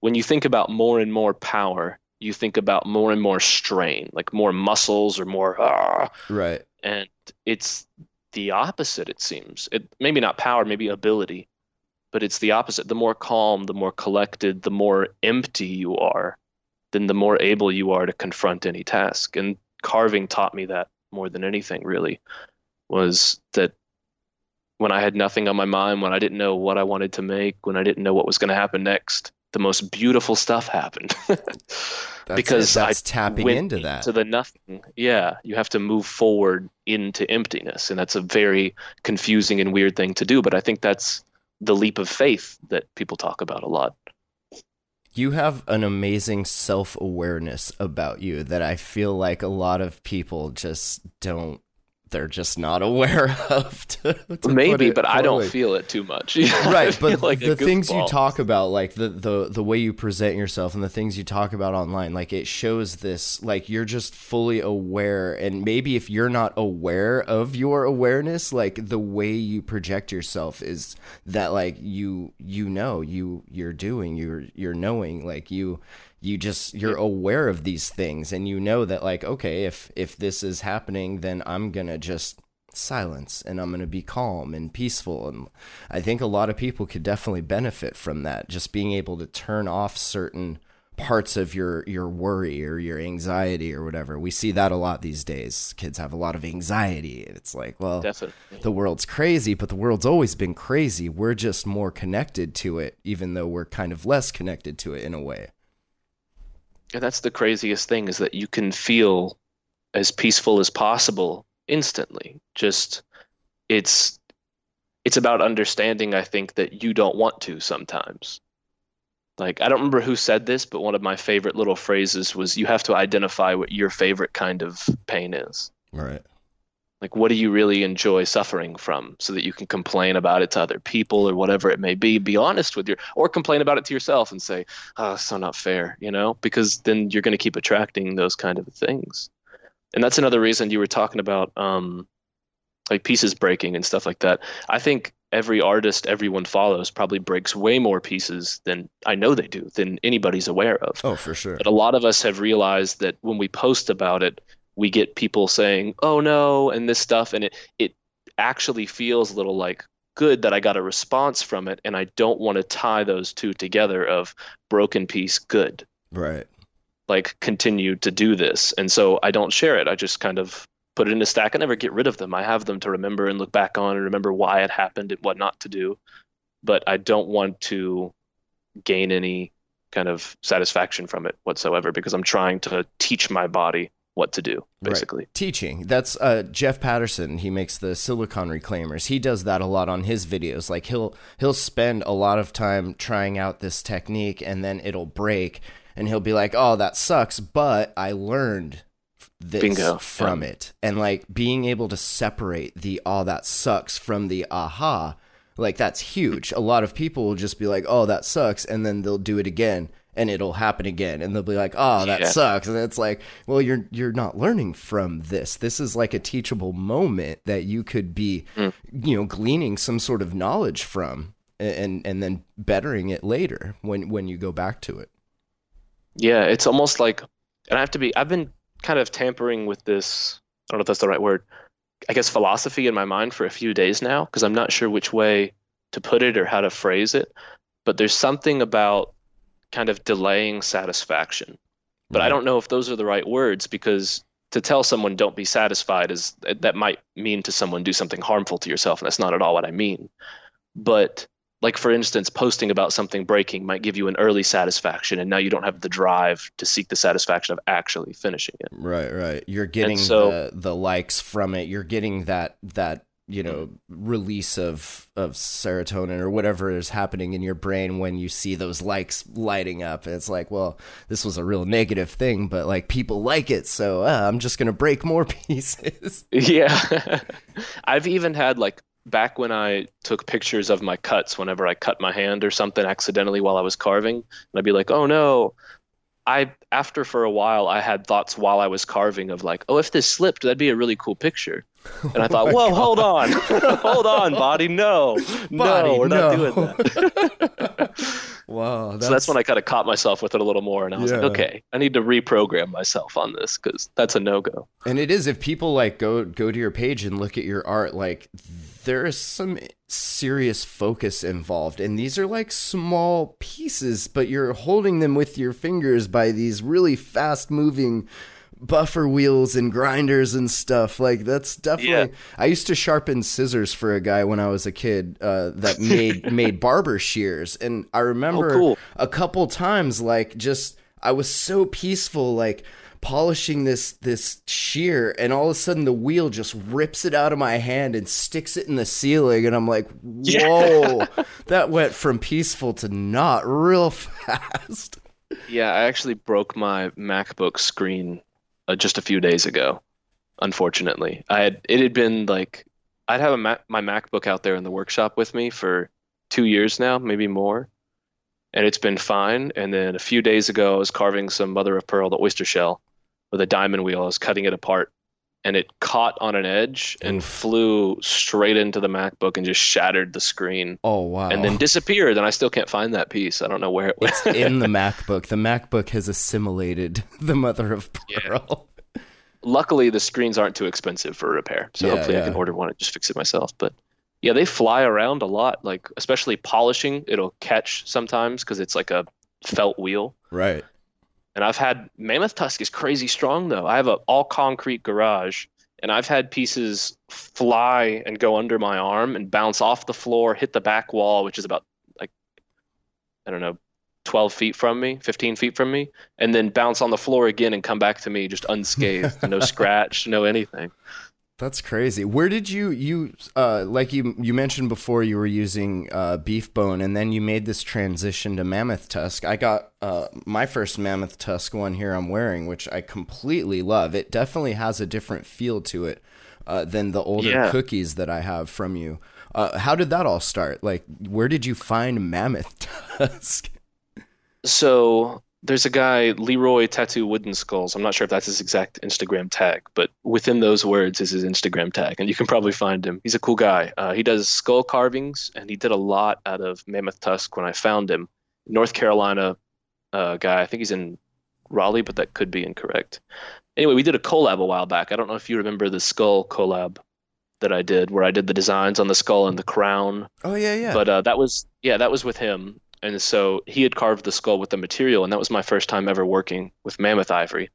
[0.00, 4.08] when you think about more and more power, you think about more and more strain,
[4.12, 7.08] like more muscles or more, ah, right and
[7.46, 7.86] it's
[8.32, 9.68] the opposite it seems.
[9.72, 11.48] It maybe not power maybe ability
[12.12, 12.88] but it's the opposite.
[12.88, 16.36] The more calm the more collected the more empty you are
[16.92, 19.36] then the more able you are to confront any task.
[19.36, 22.20] And carving taught me that more than anything really
[22.88, 23.72] was that
[24.78, 27.22] when i had nothing on my mind when i didn't know what i wanted to
[27.22, 30.68] make when i didn't know what was going to happen next the most beautiful stuff
[30.68, 32.80] happened that's because it.
[32.80, 34.82] that's I tapping into that to the nothing.
[34.96, 39.96] Yeah, you have to move forward into emptiness, and that's a very confusing and weird
[39.96, 40.42] thing to do.
[40.42, 41.24] But I think that's
[41.60, 43.94] the leap of faith that people talk about a lot.
[45.14, 50.02] You have an amazing self awareness about you that I feel like a lot of
[50.02, 51.60] people just don't
[52.12, 53.86] they're just not aware of.
[53.88, 56.38] To, to Maybe, but I don't feel it too much.
[56.62, 60.36] Right but like the things you talk about like the, the the way you present
[60.36, 64.14] yourself and the things you talk about online like it shows this like you're just
[64.14, 69.60] fully aware and maybe if you're not aware of your awareness like the way you
[69.62, 70.96] project yourself is
[71.26, 75.80] that like you you know you you're doing you're you're knowing like you
[76.22, 80.16] you just you're aware of these things and you know that like okay if if
[80.16, 82.40] this is happening then i'm gonna just
[82.72, 85.48] silence and i'm gonna be calm and peaceful and
[85.90, 89.26] i think a lot of people could definitely benefit from that just being able to
[89.26, 90.58] turn off certain
[90.96, 95.02] parts of your your worry or your anxiety or whatever we see that a lot
[95.02, 98.58] these days kids have a lot of anxiety it's like well Definitely.
[98.60, 101.08] the world's crazy, but the world's always been crazy.
[101.08, 105.02] We're just more connected to it, even though we're kind of less connected to it
[105.02, 105.48] in a way.
[106.94, 109.38] And that's the craziest thing is that you can feel
[109.94, 112.40] as peaceful as possible instantly.
[112.54, 113.02] Just
[113.68, 114.18] it's
[115.04, 118.40] it's about understanding I think that you don't want to sometimes.
[119.38, 122.56] Like I don't remember who said this, but one of my favorite little phrases was
[122.56, 125.70] you have to identify what your favorite kind of pain is.
[125.92, 126.22] Right.
[127.02, 130.52] Like what do you really enjoy suffering from so that you can complain about it
[130.52, 132.18] to other people or whatever it may be.
[132.18, 135.56] Be honest with your or complain about it to yourself and say, "Oh, so not
[135.56, 136.34] fair," you know?
[136.34, 139.30] Because then you're going to keep attracting those kind of things.
[139.92, 142.06] And that's another reason you were talking about um
[142.88, 144.38] like pieces breaking and stuff like that.
[144.68, 149.48] I think every artist everyone follows probably breaks way more pieces than I know they
[149.48, 151.00] do than anybody's aware of.
[151.02, 151.56] Oh, for sure.
[151.56, 154.40] But a lot of us have realized that when we post about it,
[154.76, 157.94] we get people saying, "Oh no," and this stuff, and it it
[158.38, 162.04] actually feels a little like good that I got a response from it, and I
[162.16, 164.34] don't want to tie those two together of
[164.68, 166.46] broken piece, good, Right.
[167.08, 169.88] like continue to do this, and so I don't share it.
[169.88, 171.54] I just kind of put it in a stack.
[171.54, 172.34] I never get rid of them.
[172.34, 175.20] I have them to remember and look back on and remember why it happened and
[175.22, 175.98] what not to do,
[176.62, 178.12] but I don't want to
[178.84, 179.52] gain any
[179.90, 184.42] kind of satisfaction from it whatsoever because I'm trying to teach my body what to
[184.42, 185.20] do basically.
[185.24, 185.34] Right.
[185.34, 185.86] Teaching.
[185.86, 187.38] That's uh, Jeff Patterson.
[187.38, 189.06] He makes the silicon reclaimers.
[189.06, 190.68] He does that a lot on his videos.
[190.68, 195.06] Like he'll he'll spend a lot of time trying out this technique, and then it'll
[195.06, 195.60] break,
[195.96, 198.82] and he'll be like, "Oh, that sucks," but I learned
[199.40, 199.98] this Bingo.
[199.98, 200.48] from Yeah.
[200.50, 205.16] it, and like being able to separate the "oh, that sucks" from the "aha."
[205.56, 206.52] Like that's huge.
[206.52, 209.38] A lot of people will just be like, "Oh, that sucks," and then they'll do
[209.38, 212.28] it again, and it'll happen again, and they'll be like, "Oh, that Yeah.
[212.28, 215.56] sucks," and it's like, well, you're you're not learning from this.
[215.56, 218.72] This is like a teachable moment that you could be, Mm.
[218.92, 224.08] you know, gleaning some sort of knowledge from, and and then bettering it later when
[224.08, 225.10] when you go back to it.
[226.16, 227.22] Yeah, it's almost like,
[227.70, 230.82] and I have to be, I've been kind of tampering with this, I don't know
[230.82, 231.42] if that's the right word,
[232.08, 234.90] I guess philosophy in my mind for a few days now, because I'm not sure
[234.90, 235.52] which way
[235.92, 237.32] to put it or how to phrase it.
[237.86, 239.14] But there's something about
[239.72, 241.58] kind of delaying satisfaction.
[242.10, 242.30] But I mm-hmm.
[242.30, 246.10] don't know if those are the right words because to tell someone don't be satisfied
[246.10, 249.42] is that might mean to someone do something harmful to yourself, and that's not at
[249.42, 250.08] all what I mean.
[250.76, 251.26] But
[251.62, 255.38] like for instance, posting about something breaking might give you an early satisfaction, and now
[255.38, 258.68] you don't have the drive to seek the satisfaction of actually finishing it.
[258.72, 259.44] Right, right.
[259.46, 261.68] You're getting so- the the likes from it.
[261.68, 267.42] You're getting that that you know release of of serotonin or whatever is happening in
[267.42, 270.06] your brain when you see those likes lighting up.
[270.06, 274.02] It's like, well, this was a real negative thing, but like people like it, so
[274.02, 276.24] uh, I'm just gonna break more pieces.
[276.30, 277.20] Yeah.
[277.84, 282.00] I've even had like back when I took pictures of my cuts whenever I cut
[282.00, 284.24] my hand or something accidentally while I was carving, and
[284.56, 285.54] I'd be like, "Oh no."
[286.24, 289.78] I after for a while I had thoughts while I was carving of like, "Oh,
[289.78, 291.64] if this slipped, that'd be a really cool picture."
[292.14, 293.30] And I thought, "Whoa, hold on.
[293.32, 294.68] hold on, body.
[294.68, 295.16] No.
[295.50, 296.36] Body, no, we're not no.
[296.36, 300.62] doing that." wow, so that's when I kind of caught myself with it a little
[300.62, 301.18] more and I was Yeah.
[301.18, 305.10] like, "Okay, I need to reprogram myself on this cuz that's a no-go." And it
[305.10, 308.28] is if people like go go to your page and look at your art, like
[308.84, 314.98] there is some serious focus involved, and these are like small pieces, but you're holding
[315.00, 318.08] them with your fingers by these really fast moving
[318.62, 321.00] buffer wheels and grinders and stuff.
[321.00, 322.12] Like that's definitely.
[322.12, 322.18] Yeah.
[322.38, 325.78] I used to sharpen scissors for a guy when I was a kid uh, that
[325.80, 328.78] made made barber shears, and I remember Oh, cool.
[328.96, 332.64] a couple times like just I was so peaceful like
[333.00, 337.32] polishing this this shear and all of a sudden the wheel just rips it out
[337.32, 341.08] of my hand and sticks it in the ceiling and I'm like whoa
[341.46, 344.98] that went from peaceful to not real fast
[345.48, 348.20] Yeah, I actually broke my MacBook screen
[348.68, 349.82] uh, just a few days ago.
[350.40, 351.24] unfortunately.
[351.28, 352.66] I had it had been like
[353.08, 355.90] I'd have a Mac, my MacBook out there in the workshop with me for
[356.30, 357.68] two years now, maybe more,
[358.54, 359.52] and it's been fine.
[359.56, 362.44] And then a few days ago, I was carving some mother of pearl, the oyster
[362.44, 362.80] shell,
[363.30, 364.02] with a diamond wheel.
[364.02, 364.92] I was cutting it apart,
[365.44, 367.24] and it caught on an edge and Oof.
[367.24, 371.30] flew straight into the MacBook and just shattered the screen, Oh wow.
[371.30, 372.16] and then disappeared.
[372.16, 373.42] And I still can't find that piece.
[373.42, 374.14] I don't know where it went.
[374.26, 375.26] it's in the MacBook.
[375.26, 378.20] The MacBook has assimilated the mother of Yeah.
[378.20, 378.68] pearl.
[379.42, 382.68] luckily the screens aren't too expensive for repair so Yeah, hopefully i can order one
[382.68, 383.72] and just fix it myself but
[384.20, 388.92] yeah they fly around a lot like especially polishing it'll catch sometimes because it's like
[388.92, 389.04] a
[389.44, 390.64] felt wheel Right.
[391.34, 393.66] And i've had mammoth tusk is crazy strong though.
[393.66, 395.46] I have a all concrete garage
[395.82, 400.34] and i've had pieces fly and go under my arm and bounce off the floor
[400.34, 401.64] hit the back wall which is about
[402.00, 402.10] like
[403.26, 403.58] i don't know
[404.04, 407.54] 12 feet from me 15 feet from me and then bounce on the floor again
[407.54, 410.70] and come back to me just unscathed no scratch no anything
[411.42, 412.04] That's crazy.
[412.04, 416.54] Where did you you uh like you you mentioned before you were using uh beef
[416.54, 419.24] bone and then you made this transition to mammoth tusk.
[419.24, 423.92] I got uh my first mammoth tusk one here I'm wearing which I completely love.
[423.96, 426.00] It definitely has a different feel to it
[426.46, 427.50] uh than the older Yeah.
[427.50, 429.00] cookies that I have from you.
[429.34, 430.62] Uh how did that all start?
[430.62, 432.56] Like where did you find mammoth
[432.98, 433.50] tusk?
[434.44, 437.74] so there's a guy leroy tattoo wooden skulls.
[437.74, 441.24] I'm not sure if that's his exact instagram tag but within those words is his
[441.24, 443.00] instagram tag and you can probably find him.
[443.02, 443.72] He's a cool guy.
[443.76, 447.46] Uh, he does skull carvings and he did a lot out of mammoth tusk when
[447.46, 448.08] i found him.
[448.46, 449.36] North carolina
[449.92, 450.40] uh, guy.
[450.40, 450.98] I think he's in
[451.50, 453.00] raleigh but that could be incorrect.
[453.56, 454.92] Anyway we did a collab a while back.
[454.92, 456.78] I don't know if you remember the skull collab
[457.40, 460.06] that i did where i did the designs on the skull and the crown.
[460.22, 460.72] Oh yeah, yeah.
[460.72, 464.12] but uh, that was yeah that was with him and so he had carved the
[464.12, 467.48] skull with the material and that was my first time ever working with mammoth ivory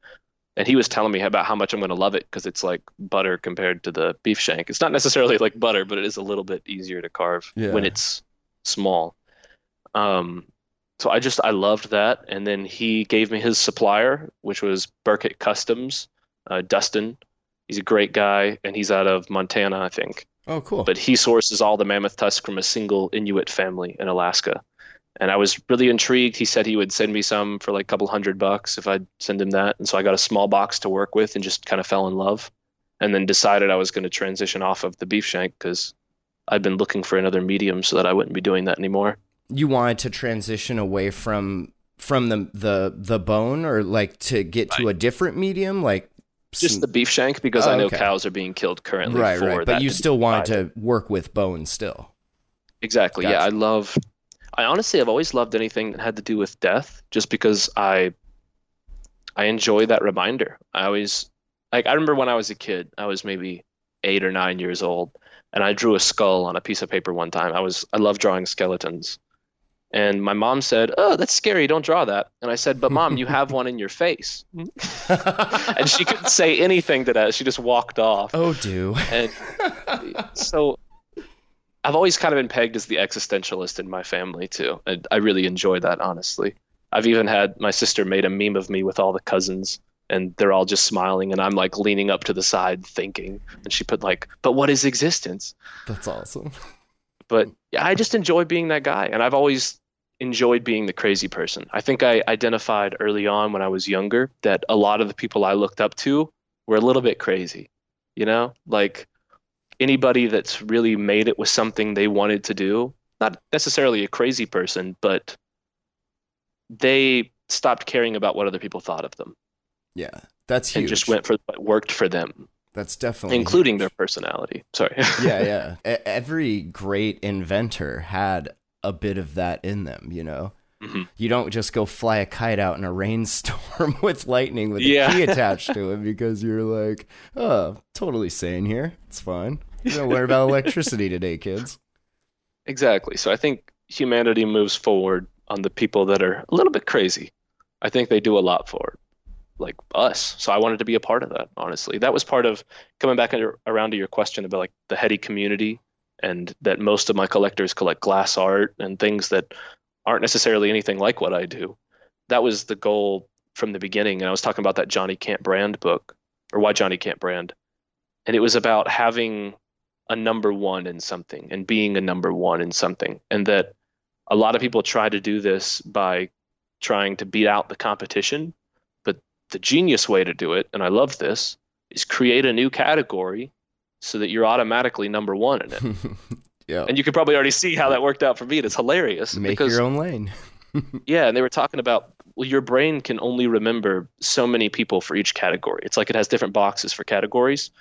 [0.56, 2.64] and he was telling me about how much i'm going to love it because it's
[2.64, 6.18] like butter compared to the beef shank it's not necessarily like butter but it is
[6.18, 7.72] a little bit easier to carve Yeah.
[7.74, 8.24] when it's
[8.64, 9.16] small
[9.96, 10.46] um
[11.00, 14.88] so i just i loved that and then he gave me his supplier which was
[15.04, 16.08] burkett customs
[16.50, 17.18] uh, dustin
[17.68, 20.84] he's a great guy and he's out of montana i think oh cool.
[20.84, 24.62] but he sources all the mammoth tusk from a single Inuit family in Alaska.
[25.20, 26.36] And I was really intrigued.
[26.38, 29.06] He said he would send me some for like a couple hundred bucks if I'd
[29.20, 29.76] send him that.
[29.80, 32.08] And so I got a small box to work with and just kind of fell
[32.08, 32.52] in love.
[33.00, 35.94] And then decided I was going to transition off of the beef shank because
[36.48, 39.18] I'd been looking for another medium so that I wouldn't be doing that anymore.
[39.50, 44.70] you wanted to transition away from from the the the bone or like to get
[44.72, 46.10] to a different medium like
[46.52, 47.98] Just some- the beef shank because Oh, I know okay.
[47.98, 49.66] cows are being killed currently right for right that.
[49.66, 52.12] but you still wanted to work with bone still
[52.82, 53.26] Exactly.
[53.26, 53.98] Yeah, I love.
[54.58, 58.14] I honestly have always loved anything that had to do with death, just because I.
[59.36, 60.58] I enjoy that reminder.
[60.74, 61.30] I always,
[61.72, 62.90] like, I remember when I was a kid.
[62.98, 63.64] I was maybe
[64.04, 65.12] eight or nine years old,
[65.54, 67.54] and I drew a skull on a piece of paper one time.
[67.54, 69.20] I was, I love drawing skeletons,
[69.92, 71.68] and my mom said, "Oh, that's scary.
[71.68, 75.88] Don't draw that." And I said, "But mom, you have one in your face." and
[75.88, 77.36] she couldn't say anything to that.
[77.36, 78.32] She just walked off.
[78.34, 79.32] oh do And
[80.34, 80.80] so
[81.88, 84.82] I've always kind of been pegged as the existentialist in my family too.
[84.86, 86.56] And I really enjoy that, honestly.
[86.92, 90.36] I've even had my sister made a meme of me with all the cousins and
[90.36, 93.86] they're all just smiling and I'm like leaning up to the side thinking and she
[93.86, 96.52] put like, "But what is existence?" that's awesome
[97.30, 99.80] But yeah, I just enjoy being that guy and I've always
[100.20, 101.68] enjoyed being the crazy person.
[101.72, 105.14] I think I identified early on when I was younger that a lot of the
[105.14, 106.30] people I looked up to
[106.68, 107.70] were a little bit crazy.
[108.18, 109.08] You know, like
[109.80, 114.46] anybody that's really made it with something they wanted to do, not necessarily a crazy
[114.46, 115.36] person, but
[116.70, 119.34] they stopped caring about what other people thought of them
[119.96, 120.10] yeah
[120.48, 123.80] that's huge and just went for what worked for them, that's definitely including huge.
[123.80, 124.64] their personality.
[124.74, 124.94] Sorry.
[125.24, 128.50] yeah yeah every great inventor had
[128.84, 130.52] a bit of that in them you know
[130.84, 131.08] Mhm.
[131.18, 135.10] you don't just go fly a kite out in a rainstorm with lightning with Yeah.
[135.10, 139.58] a key attached to it because you're like oh totally sane here it's fine
[139.96, 141.80] don't worry about electricity today kids
[142.68, 143.16] Exactly.
[143.16, 147.32] So I think humanity moves forward on the people that are a little bit crazy.
[147.82, 150.36] I think they do a lot for it, like us.
[150.38, 151.98] So I wanted to be a part of that, honestly.
[151.98, 152.64] That was part of
[153.00, 155.80] coming back under, around to your question about like the heady community
[156.22, 159.54] and that most of my collectors collect glass art and things that
[160.06, 161.78] aren't necessarily anything like what I do.
[162.28, 164.22] That was the goal from the beginning.
[164.22, 166.16] And I was talking about that Johnny Can't Brand book
[166.52, 167.54] or why Johnny Can't Brand.
[168.26, 169.54] And it was about having
[170.10, 173.20] a number one in something and being a number one in something.
[173.30, 173.74] And that
[174.30, 176.30] a lot of people try to do this by
[176.82, 178.54] trying to beat out the competition.
[179.04, 179.18] But
[179.52, 181.58] the genius way to do it, and I love this,
[181.90, 183.52] is create a new category
[184.02, 185.98] so that you're automatically number one in it.
[186.68, 186.86] yeah.
[186.88, 188.60] and you can probably already see how that worked out for me.
[188.60, 190.32] It's hilarious Make because your own lane.
[191.06, 195.02] yeah, and they were talking about well, your brain can only remember so many people
[195.02, 195.82] for each category.
[195.84, 197.72] It's like it has different boxes for categories.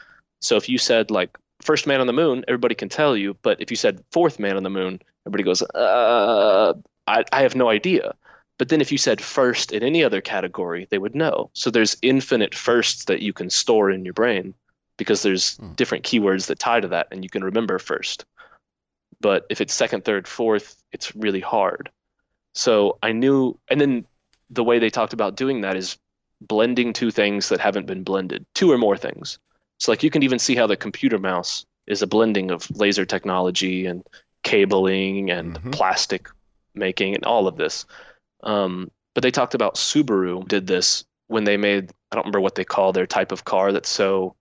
[0.40, 3.36] So if you said like first man on the moon, everybody can tell you.
[3.42, 6.74] But if you said fourth man on the moon, everybody goes, uh,
[7.06, 8.14] I, I have no idea.
[8.58, 11.50] But then if you said first in any other category, they would know.
[11.52, 14.54] So there's infinite firsts that you can store in your brain
[14.96, 15.72] because there's Hmm.
[15.74, 18.24] different keywords that tie to that and you can remember first.
[19.20, 21.90] But if it's second, third, fourth, it's really hard.
[22.54, 24.06] So I knew, and then
[24.50, 25.98] the way they talked about doing that is
[26.40, 29.38] blending two things that haven't been blended, two or more things.
[29.78, 33.04] So like you can even see how the computer mouse is a blending of laser
[33.04, 34.02] technology and
[34.42, 35.72] cabling and Mhm.
[35.72, 36.28] plastic
[36.74, 37.84] making and all of this.
[38.42, 42.54] Um, but they talked about Subaru did this when they made I don't remember what
[42.54, 44.36] they call their type of car that's so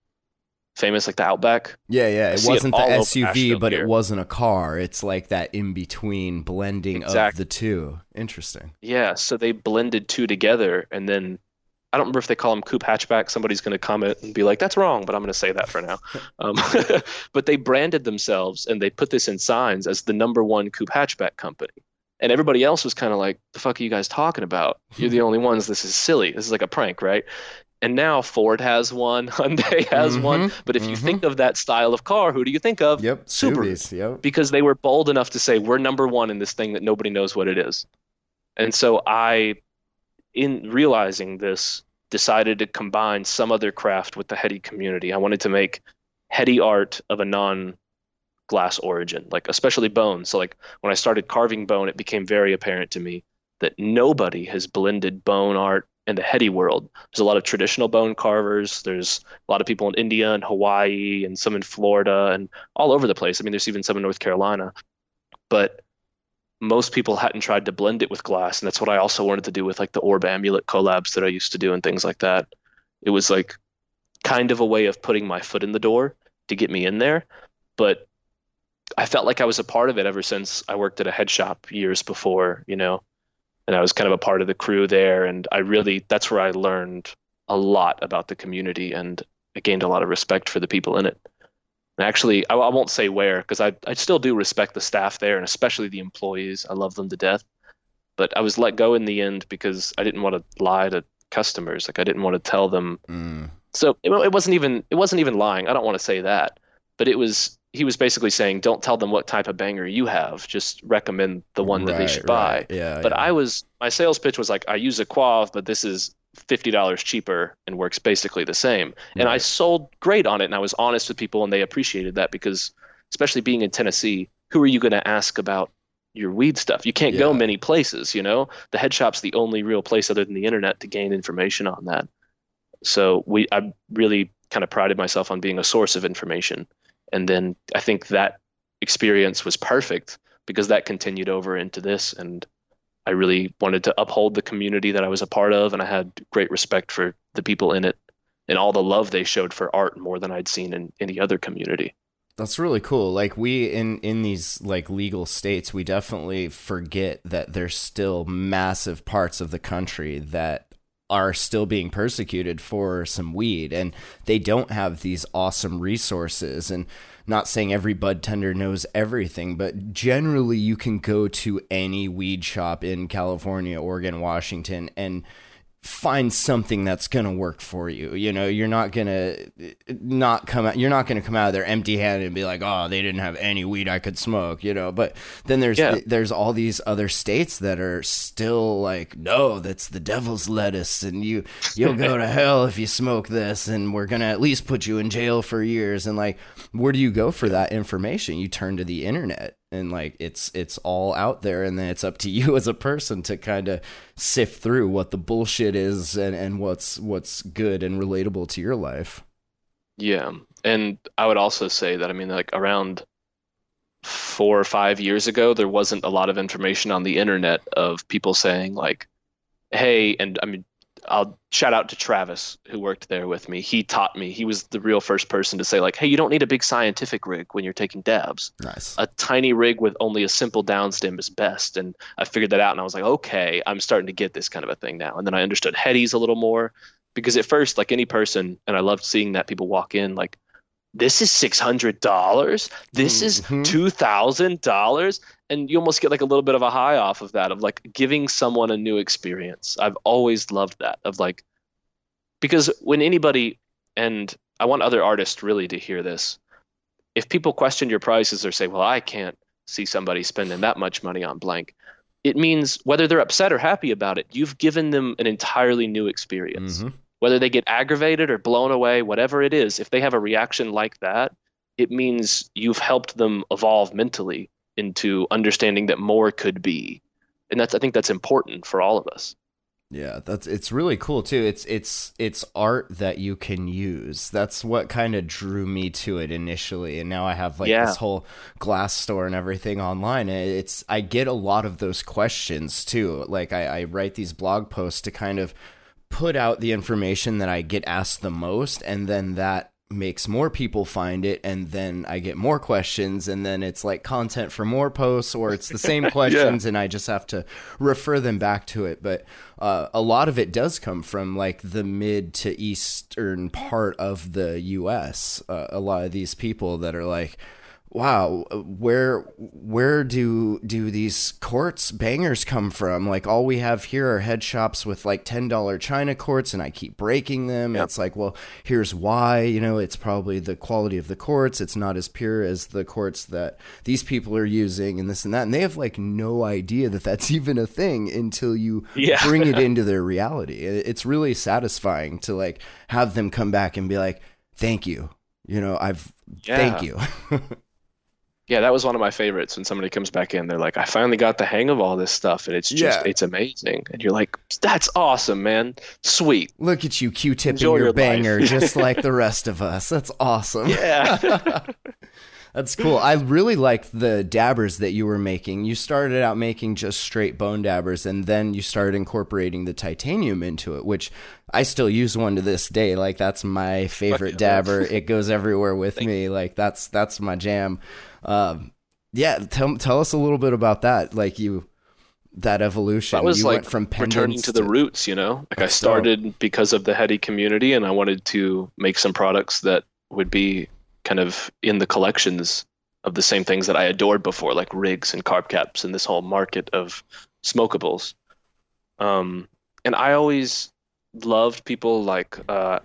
[0.76, 1.76] famous, like the Outback.
[1.88, 2.30] Yeah, yeah.
[2.32, 3.82] It wasn't the SUV, but here.
[3.82, 4.78] it wasn't a car.
[4.78, 7.98] It's like that in between blending of the two.
[8.14, 8.72] Interesting.
[8.82, 11.38] Yeah, so they blended two together, and then
[11.96, 13.30] I don't remember if they call them coupe hatchback.
[13.30, 15.68] Somebody's going to comment and be like, "That's wrong," but I'm going to say that
[15.70, 15.98] for now.
[16.38, 16.56] Um,
[17.32, 20.90] but they branded themselves and they put this in signs as the number one coupe
[20.90, 21.72] hatchback company,
[22.20, 24.78] and everybody else was kind of like, "The fuck are you guys talking about?
[24.98, 25.66] You're the only ones.
[25.66, 26.32] This is silly.
[26.32, 27.24] This is like a prank, right?"
[27.82, 30.48] And now Ford has one, Hyundai has one.
[30.50, 31.02] Mhm, But if you mhm.
[31.04, 33.02] think of that style of car, who do you think of?
[33.02, 33.26] Yep.
[33.26, 33.92] Subaru Subies.
[33.92, 34.22] Yep.
[34.22, 37.10] because they were bold enough to say we're number one in this thing that nobody
[37.10, 37.86] knows what it is
[38.56, 39.54] and so i
[40.36, 45.12] in realizing this decided to combine some other craft with the heady community.
[45.12, 45.80] I wanted to make
[46.28, 47.76] heady art of a non
[48.48, 50.24] glass origin like especially bone.
[50.24, 53.24] So like when i started carving bone it became very apparent to me
[53.58, 56.88] that nobody has blended bone art in the heady world.
[57.10, 58.82] There's a lot of traditional bone carvers.
[58.82, 62.92] There's a lot of people in india and hawaii and some in florida and all
[62.92, 63.40] over the place.
[63.40, 64.72] I mean, there's even some in North Carolina,
[65.48, 65.80] but
[66.60, 69.44] most people hadn't tried to blend it with glass, and that's what I also wanted
[69.44, 72.04] to do with like the orb amulet collabs that I used to do and things
[72.04, 72.46] like that.
[73.02, 73.54] It was like
[74.24, 76.14] kind of a way of putting my foot in the door
[76.48, 77.24] to get me in there,
[77.76, 78.06] but
[78.96, 81.12] I felt like I was a part of it ever since I worked at a
[81.12, 83.02] head shop years before, you know,
[83.66, 86.30] and I was kind of a part of the crew there, and I really that's
[86.30, 87.12] where I learned
[87.48, 89.22] a lot about the community and
[89.54, 91.18] I gained a lot of respect for the people in it.
[91.98, 95.18] And actually, I, I won't say where because I, I still do respect the staff
[95.18, 96.66] there and especially the employees.
[96.68, 97.44] I love them to death.
[98.16, 101.04] But I was let go in the end because I didn't want to lie to
[101.30, 101.88] customers.
[101.88, 102.98] Like I didn't want to tell them.
[103.08, 103.50] Mm.
[103.74, 105.68] So it, it wasn't even it wasn't even lying.
[105.68, 106.58] I don't want to say that,
[106.96, 110.06] but it was he was basically saying don't tell them what type of banger you
[110.06, 110.48] have.
[110.48, 112.66] Just recommend the one that they Right, should buy.
[112.70, 113.00] Yeah.
[113.02, 113.18] But yeah.
[113.18, 116.14] I was my sales pitch was like I use a Quave, but this is
[116.48, 118.94] fifty dollars cheaper and works basically the same.
[119.16, 122.14] And I sold great on it, and I was honest with people, and they appreciated
[122.16, 122.72] that because,
[123.12, 125.70] especially being in Tennessee, who are you going to ask about
[126.14, 126.86] your weed stuff?
[126.86, 128.14] You can't go many places.
[128.14, 131.12] You know, the head shop's the only real place other than the internet to gain
[131.12, 132.08] information on that.
[132.84, 136.66] So we, I really kind of prided myself on being a source of information,
[137.12, 138.38] and then I think that
[138.80, 142.46] experience was perfect because that continued over into this and
[143.06, 145.86] I really wanted to uphold the community that I was a part of, and I
[145.86, 147.96] had great respect for the people in it
[148.48, 151.38] and all the love they showed for art more than I'd seen in any other
[151.38, 151.94] community.
[152.36, 153.12] That's really cool.
[153.12, 159.04] Like we in in these like legal states, we definitely forget that there's still massive
[159.04, 160.74] parts of the country that
[161.08, 163.94] are still being persecuted for some weed and
[164.24, 166.84] they don't have these awesome resources and
[167.26, 172.44] not saying every bud tender knows everything, but generally you can go to any weed
[172.44, 175.22] shop in California, Oregon, Washington and
[175.86, 178.14] find something that's going to work for you.
[178.14, 181.48] You know, you're not going to not come out you're not going to come out
[181.48, 184.64] of there empty-handed and be like, "Oh, they didn't have any weed I could smoke,"
[184.64, 184.92] you know.
[184.92, 185.98] But then there's Yeah.
[186.04, 191.24] there's all these other states that are still like, "No, that's the devil's lettuce and
[191.24, 194.66] you you'll go to hell if you smoke this and we're going to at least
[194.66, 196.38] put you in jail for years." And like,
[196.72, 198.38] where do you go for that information?
[198.38, 202.04] You turn to the internet and like it's it's all out there and then it's
[202.04, 203.80] up to you as a person to kind of
[204.16, 208.76] sift through what the bullshit is and and what's what's good and relatable to your
[208.76, 209.24] life
[209.96, 210.32] Yeah.
[210.64, 213.02] And I would also say that, I mean, like around
[214.02, 218.06] four or five years ago, there wasn't a lot of information on the internet of
[218.08, 219.08] people saying, like,
[219.70, 220.64] hey, and I mean,
[221.08, 223.60] I'll shout out to Travis who worked there with me.
[223.60, 224.30] He taught me.
[224.32, 226.62] He was the real first person to say like, "Hey, you don't need a big
[226.62, 228.52] scientific rig when you're taking dabs.
[228.60, 232.60] nice A tiny rig with only a simple downstem is best." And I figured that
[232.60, 234.98] out, and I was like, "Okay, I'm starting to get this kind of a thing
[234.98, 236.72] now." And then I understood headies a little more,
[237.14, 240.38] because at first, like any person, and I loved seeing that people walk in like,
[240.98, 242.70] this is six hundred dollars.
[242.92, 243.64] This is Mhm.
[243.64, 245.20] two thousand dollars,
[245.50, 247.60] and you almost get like a little bit of a high off of that of
[247.60, 249.76] like giving someone a new experience.
[249.78, 251.44] I've always loved that of like,
[252.40, 253.58] because when anybody,
[253.96, 256.38] and I want other artists really to hear this,
[257.14, 261.02] if people question your prices or say, well, I can't see somebody spending that much
[261.02, 261.74] money on blank.
[262.24, 266.06] It means whether they're upset or happy about it, you've given them an entirely new
[266.08, 266.92] experience Mhm.
[267.20, 270.70] Whether they get aggravated or blown away, whatever it is, if they have a reaction
[270.72, 271.32] like that,
[271.78, 277.00] it means you've helped them evolve mentally into understanding that more could be.
[277.50, 279.34] And that's I think that's important for all of us.
[279.88, 281.44] Yeah, that's it's really cool too.
[281.44, 284.30] It's it's it's art that you can use.
[284.30, 287.86] That's what kind of drew me to it initially, and now I have like Yeah.
[287.86, 288.26] this whole
[288.58, 290.28] glass store and everything online.
[290.28, 293.24] It's I get a lot of those questions too.
[293.28, 295.54] Like I, I write these blog posts to kind of
[296.08, 300.50] put out the information that I get asked the most, and then that makes more
[300.50, 304.64] people find it and then I get more questions and then it's like content for
[304.64, 307.44] more posts or it's the same questions and I just have to
[307.78, 309.00] refer them back to it.
[309.00, 309.24] But
[309.60, 314.32] uh, a lot of it does come from like the mid to eastern part of
[314.32, 317.38] the US uh, a lot of these people that are like
[317.96, 323.08] wow where where do do these quartz bangers come from?
[323.08, 326.68] Like all we have here are head shops with like $10 china quartz and i
[326.70, 327.74] keep breaking them.
[327.74, 327.84] Yep.
[327.84, 331.74] it's like well here's why you know it's probably the quality of the quartz it's
[331.76, 335.42] not as pure as the quartz that these people are using and this and that.
[335.42, 339.24] And they have like no idea that that's even a thing until you Yeah.
[339.24, 340.58] bring it into their reality.
[340.66, 344.20] It's really satisfying to like have them come back and be like
[344.54, 345.08] thank you.
[345.48, 346.12] You know i've
[346.44, 346.98] thank you
[348.48, 350.84] Yeah, that was one of my favorites when somebody comes back in, they're like, I
[350.84, 353.10] finally got the hang of all this stuff and it's just Yeah.
[353.10, 353.84] it's amazing.
[353.90, 355.74] And you're like, That's awesome, man.
[356.02, 356.52] Sweet.
[356.58, 359.88] Look at you Q-tipping your your banger just like the rest of us.
[359.88, 360.68] That's awesome.
[360.68, 361.18] Yeah.
[362.56, 362.96] That's cool.
[362.96, 365.66] I really like the dabbers that you were making.
[365.66, 370.42] You started out making just straight bone dabbers and then you started incorporating the titanium
[370.42, 371.12] into it, which
[371.52, 372.96] I still use one to this day.
[372.96, 374.80] Like that's my favorite dabber.
[374.80, 376.30] It goes everywhere with me.
[376.30, 377.78] Like that's that's my jam.
[378.22, 378.72] Um,
[379.12, 381.12] yeah, tell tell us a little bit about that.
[381.12, 381.68] Like you
[382.38, 383.18] that evolution.
[383.18, 385.46] That was you like went from returning to the roots, you know.
[385.50, 389.60] Like I started because of the heady community, and I wanted to make some products
[389.60, 390.68] that would be
[391.06, 392.66] kind of in the collections
[393.04, 396.04] of the same things that I adored before, like rigs and carb caps, and this
[396.04, 397.02] whole market of
[397.44, 398.14] smokables.
[398.98, 399.48] Um,
[399.84, 400.70] and I always
[401.14, 402.80] loved people like uh,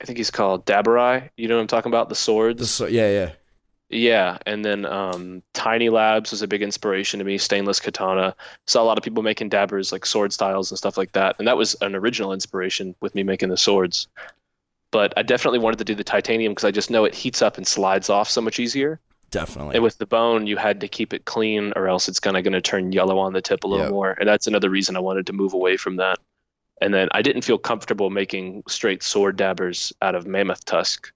[0.00, 1.30] I think he's called Dabarai.
[1.36, 2.08] You know what I'm talking about?
[2.08, 2.60] The swords.
[2.60, 3.30] The so, yeah, yeah.
[3.90, 7.38] Yeah, and then um, Tiny Labs was a big inspiration to me.
[7.38, 8.34] Stainless katana.
[8.66, 11.46] Saw a lot of people making dabbers like sword styles and stuff like that, and
[11.48, 14.08] that was an original inspiration with me making the swords.
[14.94, 17.56] But I definitely wanted to do the titanium because I just know it heats up
[17.56, 19.00] and slides off so much easier.
[19.32, 19.74] Definitely.
[19.74, 22.44] And with the bone, you had to keep it clean, or else it's kind of
[22.44, 23.90] going to turn yellow on the tip a little Yep.
[23.90, 24.10] more.
[24.12, 26.20] And that's another reason I wanted to move away from that.
[26.80, 31.12] And then I didn't feel comfortable making straight sword dabbers out of mammoth tusk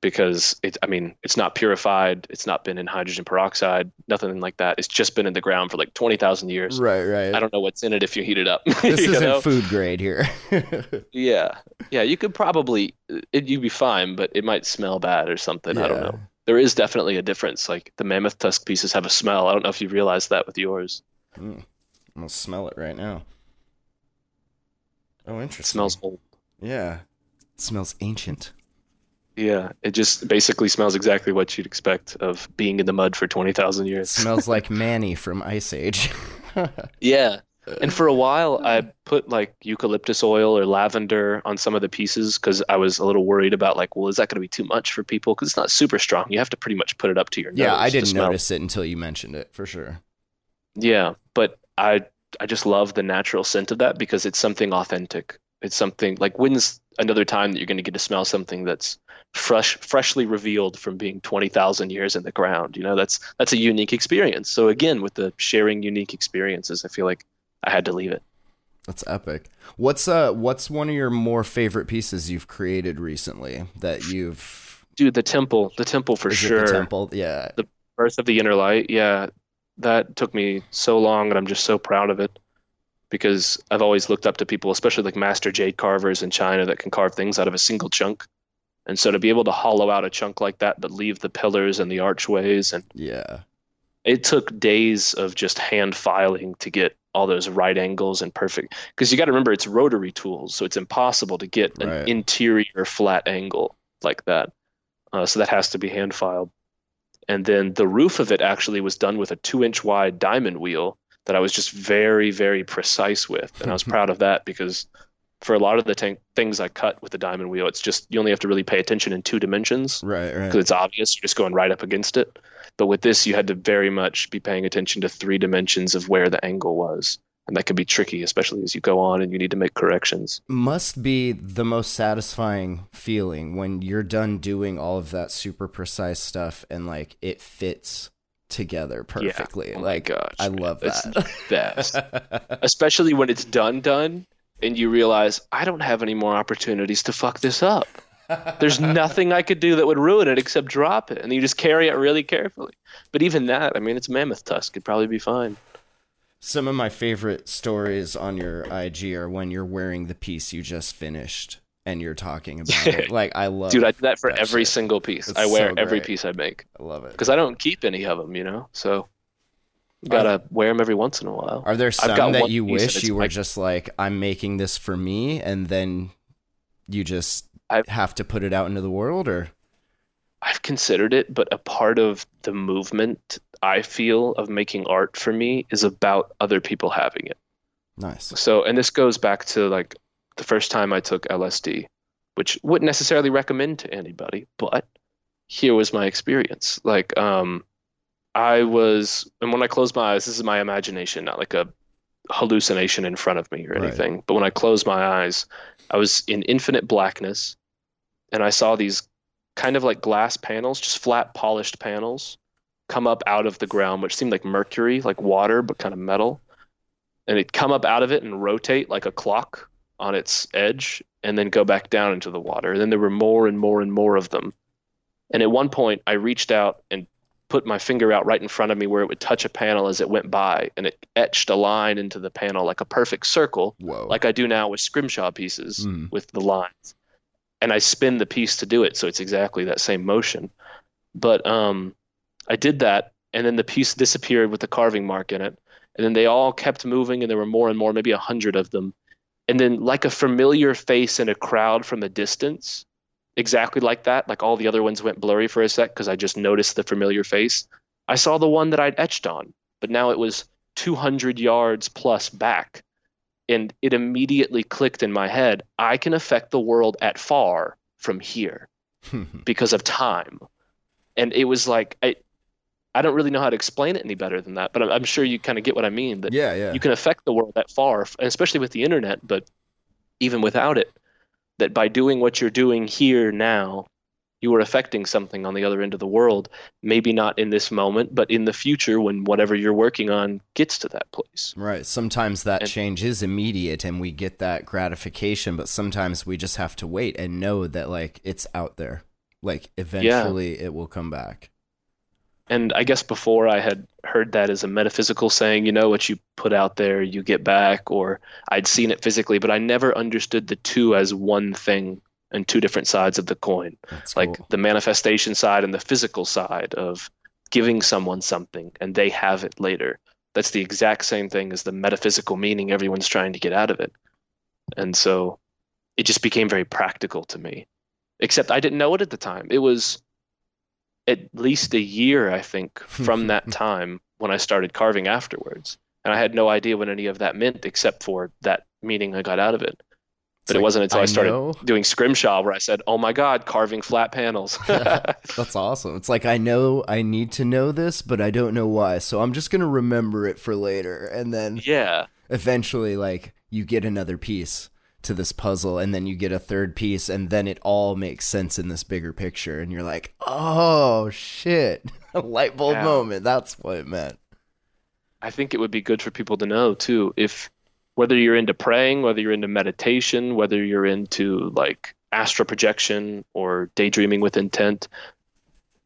[0.00, 4.56] because it's i mean, it's not purified, it's not been in hydrogen peroxide, nothing like
[4.58, 4.76] that.
[4.78, 6.78] It's just been in the ground for like 20,000 years.
[6.78, 7.34] right, right.
[7.34, 8.64] I don't know what's in it if you heat it up.
[8.82, 9.40] this isn't know?
[9.40, 10.26] food grade here.
[11.12, 11.58] Yeah.
[11.90, 12.94] Yeah, you could probably
[13.32, 15.76] it, you'd be fine, but it might smell bad or something.
[15.78, 16.20] I don't know.
[16.46, 17.68] There is definitely a difference.
[17.68, 19.48] Like the mammoth tusk pieces have a smell.
[19.48, 21.02] I don't know if you realized that with yours.
[21.34, 21.52] Hmm.
[21.52, 23.22] I'm gonna smell it right now.
[25.26, 25.64] Oh, It interesting.
[25.64, 26.18] smells old.
[26.60, 27.00] Yeah,
[27.54, 28.52] it smells ancient.
[29.38, 33.28] Yeah, it just basically smells exactly what you'd expect of being in the mud for
[33.28, 34.10] 20,000 years.
[34.10, 36.10] smells like Manny from Ice Age.
[37.00, 37.40] Yeah.
[37.82, 41.88] And for a while, I put like eucalyptus oil or lavender on some of the
[41.88, 44.48] pieces because I was a little worried about like, well, is that going to be
[44.48, 45.34] too much for people?
[45.34, 46.24] Because it's not super strong.
[46.30, 47.58] You have to pretty much put it up to your nose.
[47.58, 50.00] yeah, I didn't notice it until you mentioned it for sure.
[50.74, 52.00] Yeah, but I
[52.40, 55.38] I just love the natural scent of that because it's something authentic.
[55.62, 58.98] It's something like when's another time that you're going to get to smell something that's
[59.34, 62.76] fresh, freshly revealed from being twenty thousand years in the ground.
[62.76, 64.50] You know, that's that's a unique experience.
[64.50, 67.24] So again, with the sharing unique experiences, I feel like
[67.64, 68.22] I had to leave it.
[68.86, 69.50] That's epic.
[69.76, 75.14] What's uh what's one of your more favorite pieces you've created recently that you've Dude,
[75.14, 76.66] the temple, the temple for is sure.
[76.66, 77.08] the temple?
[77.12, 77.50] Yeah.
[77.56, 79.28] the Birth of the Inner Light, yeah,
[79.78, 82.36] that took me so long, and I'm just so proud of it
[83.10, 86.78] because I've always looked up to people, especially like master jade carvers in China that
[86.78, 88.24] can carve things out of a single chunk.
[88.86, 91.28] And so to be able to hollow out a chunk like that, but leave the
[91.28, 93.40] pillars and the archways, and Yeah.
[94.04, 98.74] it took days of just hand filing to get all those right angles and perfect
[98.90, 102.08] because you got to remember it's rotary tools so it's impossible to get an Right.
[102.08, 104.52] interior flat angle like that
[105.12, 106.50] uh, so that has to be hand filed
[107.26, 110.58] and then the roof of it actually was done with a two inch wide diamond
[110.58, 110.96] wheel
[111.28, 113.92] that i was just very very precise with and i was mm-hmm.
[113.92, 114.86] proud of that because
[115.40, 118.08] for a lot of the tank things i cut with the diamond wheel it's just
[118.10, 120.46] you only have to really pay attention in two dimensions Right, right.
[120.46, 122.38] because it's obvious you're just going right up against it.
[122.76, 126.08] But with this, you had to very much be paying attention to three dimensions of
[126.08, 129.32] where the angle was, and that can be tricky, especially as you go on and
[129.32, 130.40] you need to make corrections.
[130.48, 136.20] Must be the most satisfying feeling when you're done doing all of that super precise
[136.20, 138.10] stuff and like it fits
[138.48, 139.74] together perfectly.
[139.74, 141.14] Oh like gosh, I man, love it's that.
[141.14, 141.96] the best,
[142.62, 144.26] especially when it's done, done,
[144.62, 147.86] and you realize I don't have any more opportunities to fuck this up.
[148.60, 151.56] There's nothing I could do that would ruin it except drop it, and you just
[151.56, 152.72] carry it really carefully.
[153.12, 155.56] But even that, I mean, it's mammoth tusk; it'd probably be fine.
[156.40, 160.62] Some of my favorite stories on your IG are when you're wearing the piece you
[160.62, 161.58] just finished
[161.88, 163.10] and you're talking about it.
[163.18, 164.68] Like I love Dude, I do that for that every shit.
[164.74, 165.28] single piece.
[165.28, 167.12] It's I wear so every piece I make I love it.
[167.12, 168.68] because I don't keep any of them, you know.
[168.72, 169.08] So
[170.02, 171.62] you gotta wear them every once in a while.
[171.66, 174.96] Are there some that you wish you were like- just like, I'm making this for
[174.96, 176.10] me, and then
[176.88, 179.48] you just I've- have to put it out into the world, or
[180.40, 185.32] I've considered it, but a part of the movement I feel of making art for
[185.32, 187.38] me is about other people having it.
[187.96, 188.26] nice?
[188.36, 189.96] So, and this goes back to like
[190.38, 191.86] the first time I took LSD,
[192.36, 194.86] which wouldn't necessarily recommend to anybody, but
[195.48, 196.80] here was my experience.
[196.84, 197.64] Like, um,
[198.34, 201.68] I was, and when I closed my eyes, this is my imagination, not like a
[202.30, 203.84] hallucination in front of me or Right.
[203.84, 204.22] anything.
[204.26, 205.46] But when I closed my eyes,
[205.90, 207.56] I was in infinite blackness,
[208.32, 209.08] and I saw these
[209.56, 212.38] kind of like glass panels, just flat, polished panels,
[212.88, 215.98] come up out of the ground, which seemed like mercury, like water, but kind of
[215.98, 216.40] metal
[217.28, 219.68] and it'd come up out of it and rotate like a clock
[219.98, 222.72] on its edge and then go back down into the water.
[222.72, 224.52] And then there were more and more and more of them.
[225.30, 227.06] And at one point, I reached out and
[227.48, 229.88] put my finger out right in front of me where it would touch a panel
[229.88, 233.26] as it went by, and it etched a line into the panel like a perfect
[233.26, 234.06] circle, Whoa!
[234.06, 236.10] like I do now with scrimshaw pieces Mm.
[236.12, 236.94] with the lines.
[237.60, 240.50] And I spin the piece to do it, so it's exactly that same motion.
[241.14, 241.94] But um,
[242.48, 245.58] I did that, and then the piece disappeared with the carving mark in it.
[245.96, 248.56] And then they all kept moving, and there were more and more, maybe a hundred
[248.56, 248.94] of them.
[249.48, 252.84] And then, like a familiar face in a crowd from a distance,
[253.36, 256.16] exactly like that, like all the other ones went blurry for a sec because I
[256.16, 257.66] just noticed the familiar face.
[258.06, 260.44] I saw the one that I'd etched on, but now it was
[260.76, 262.82] 200 yards plus back.
[263.48, 268.20] And it immediately clicked in my head I can affect the world at far from
[268.20, 268.68] here
[269.44, 270.40] because of time.
[271.16, 272.16] And it was like, I,
[272.98, 275.04] I don't really know how to explain it any better than that, but I'm, I'm
[275.04, 276.22] sure you kind of get what I mean.
[276.22, 276.72] That yeah, yeah.
[276.72, 279.48] you can affect the world that far, especially with the internet, but
[280.18, 280.90] even without it,
[281.58, 283.86] that by doing what you're doing here now,
[284.40, 286.48] you are affecting something on the other end of the world.
[286.82, 290.78] Maybe not in this moment, but in the future when whatever you're working on gets
[290.80, 291.54] to that place.
[291.56, 291.86] Right.
[291.86, 296.56] Sometimes that And- change is immediate and we get that gratification, but sometimes we just
[296.56, 299.02] have to wait and know that like it's out there.
[299.40, 301.50] Like eventually it will come back.
[302.50, 306.08] And I guess before I had heard that as a metaphysical saying, you know, what
[306.08, 309.96] you put out there, you get back, or I'd seen it physically, but I never
[309.96, 313.76] understood the two as one thing and two different sides of the coin.
[313.90, 314.46] That's like cool.
[314.50, 317.10] the manifestation side and the physical side of
[317.50, 319.98] giving someone something and they have it later.
[320.34, 323.80] That's the exact same thing as the metaphysical meaning everyone's trying to get out of
[323.80, 323.92] it.
[324.76, 325.38] And so
[325.96, 327.66] it just became very practical to me.
[328.20, 329.48] Except I didn't know it at the time.
[329.50, 330.02] It was
[331.08, 335.78] at least a year, I think, from that time when I started carving afterwards.
[336.04, 339.22] And I had no idea what any of that meant except for that meaning I
[339.22, 339.80] got out of it.
[340.46, 341.52] But it wasn't until I, I started know.
[341.64, 345.94] doing scrimshaw where I said, "Oh my God, carving flat panels." That's awesome.
[345.94, 348.96] It's like I know I need to know this, but I don't know why.
[348.96, 353.66] So I'm just going to remember it for later and then yeah, eventually like you
[353.66, 354.70] get another piece
[355.02, 358.26] to this puzzle and then you get a third piece and then it all makes
[358.26, 361.84] sense in this bigger picture and you're like oh shit
[362.14, 362.84] a light bulb Yeah.
[362.84, 364.18] moment that's what it meant
[365.20, 367.12] I think it would be good for people to know too.
[367.16, 367.50] If
[367.96, 373.68] whether you're into praying, whether you're into meditation, whether you're into like astral projection or
[373.74, 374.86] daydreaming with intent,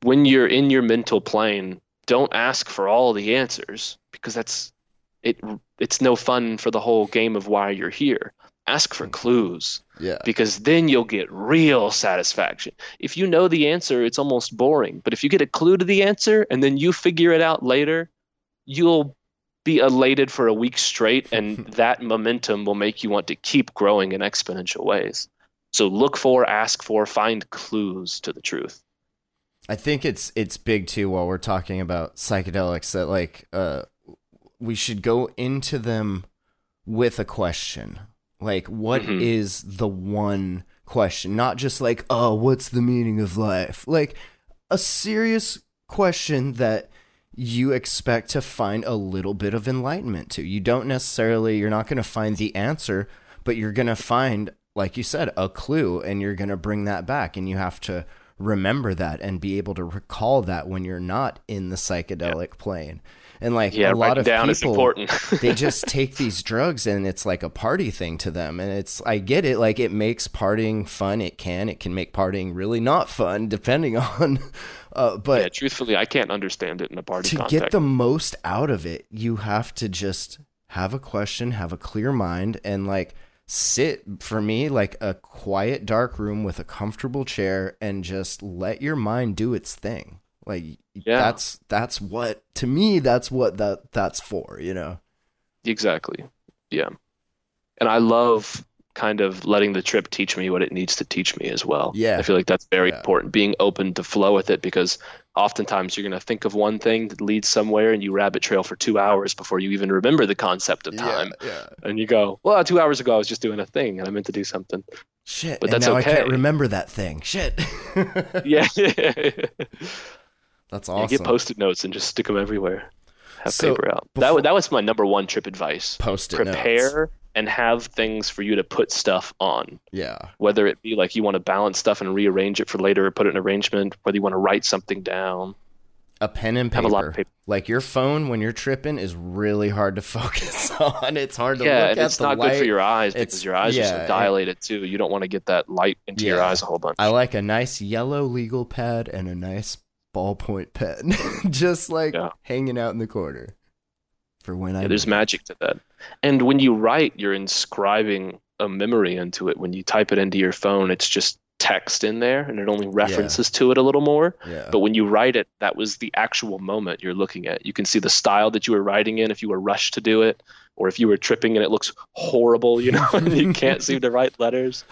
[0.02, 4.70] when you're in your mental plane, don't ask for all the answers because that's
[5.22, 5.40] it.
[5.78, 8.34] It's no fun for the whole game of why you're here.
[8.66, 9.82] Ask for clues.
[9.98, 12.72] yeah because then you'll get real satisfaction.
[12.98, 15.00] If you know the answer, it's almost boring.
[15.02, 17.64] But if you get a clue to the answer and then you figure it out
[17.64, 18.10] later,
[18.64, 19.16] you'll
[19.64, 23.74] be elated for a week straight, and that momentum will make you want to keep
[23.74, 25.28] growing in exponential ways.
[25.72, 28.82] So look for, ask for, find clues to the truth.
[29.68, 33.82] I think it's it's big too while we're talking about psychedelics that like uh
[34.58, 36.24] we should go into them
[36.84, 38.00] with a question.
[38.42, 39.76] Like what is Mhm.
[39.78, 41.36] the one question?
[41.36, 44.14] Not just like, "Oh, what's the meaning of life?" Like
[44.70, 46.90] a serious question that
[47.34, 50.42] you expect to find a little bit of enlightenment to.
[50.42, 53.08] You don't necessarily you're not going to find the answer,
[53.44, 56.84] but you're going to find like you said a clue and you're going to bring
[56.84, 58.06] that back and you have to
[58.38, 63.00] remember that and be able to recall that when you're not in the psychedelic plane.
[63.42, 65.10] And like Yeah, a lot of down people important.
[65.40, 69.02] they just take these drugs and it's like a party thing to them and it's
[69.04, 72.80] I get it like it makes partying fun it can it can make partying really
[72.80, 74.38] not fun depending on
[74.94, 77.62] uh, but yeah, truthfully, I can't understand it in a party to context.
[77.62, 80.38] get the most out of it, you have to just
[80.68, 83.14] have a question, have a clear mind, and like
[83.46, 88.82] sit for me like a quiet, dark room with a comfortable chair and just let
[88.82, 90.20] your mind do its thing.
[90.46, 90.64] Like
[90.94, 91.18] Yeah.
[91.18, 94.98] that's that's what to me that's what that that's for, you know.
[95.64, 96.24] Exactly.
[96.70, 96.88] Yeah.
[97.78, 98.64] And I love
[98.94, 101.92] kind of letting the trip teach me what it needs to teach me as well.
[101.94, 102.18] Yeah.
[102.18, 102.98] I feel like that's very Yeah.
[102.98, 104.98] important, being open to flow with it because
[105.34, 108.62] oftentimes you're going to think of one thing that leads somewhere and you rabbit trail
[108.62, 111.32] for two hours before you even remember the concept of time.
[111.42, 111.66] yeah.
[111.82, 114.10] And you go, well, two hours ago I was just doing a thing and I
[114.10, 114.84] meant to do something.
[115.24, 115.60] Shit.
[115.60, 117.20] But that's now I can't remember that thing.
[117.22, 117.58] Shit.
[118.44, 118.66] Yeah.
[120.72, 121.16] that's Yeah, awesome.
[121.18, 122.90] get post-it notes and just stick them everywhere.
[123.44, 124.08] Have So, paper out.
[124.14, 125.96] before- that, that was my number one trip advice.
[125.98, 126.56] Post-it notes.
[126.56, 129.78] Prepare and have things for you to put stuff on.
[129.92, 130.18] Yeah.
[130.38, 133.10] whether it be like you want to balance stuff and rearrange it for later or
[133.10, 135.54] put it in arrangement, whether you want to write something down.
[136.20, 136.88] a pen and Have paper.
[136.88, 137.30] a lot of paper.
[137.48, 141.16] Like your phone when you're tripping is really hard to focus on.
[141.16, 142.50] It's hard to yeah, look and at it's not light.
[142.52, 144.84] good for your eyes It's- because your eyes are so dilated too.
[144.84, 146.94] You don't want to get that light into your eyes a whole bunch.
[147.00, 149.74] I like a nice yellow legal pad and a nice
[150.14, 151.12] ballpoint pen,
[151.50, 152.30] just like Yeah.
[152.42, 153.48] hanging out in the corner
[154.42, 154.86] for when I.
[154.86, 155.78] There's magic to that.
[156.22, 159.56] And when you write, you're inscribing a memory into it.
[159.56, 162.88] When you type it into your phone, it's just text in there and it only
[162.88, 164.34] references to it a little more.
[164.46, 164.68] Yeah.
[164.72, 167.64] But when you write it, that was the actual moment you're looking at.
[167.64, 170.00] You can see the style that you were writing in if you were rushed to
[170.00, 170.42] do it,
[170.74, 174.00] or if you were tripping and it looks horrible, you know, and you can't seem
[174.00, 174.84] to write letters.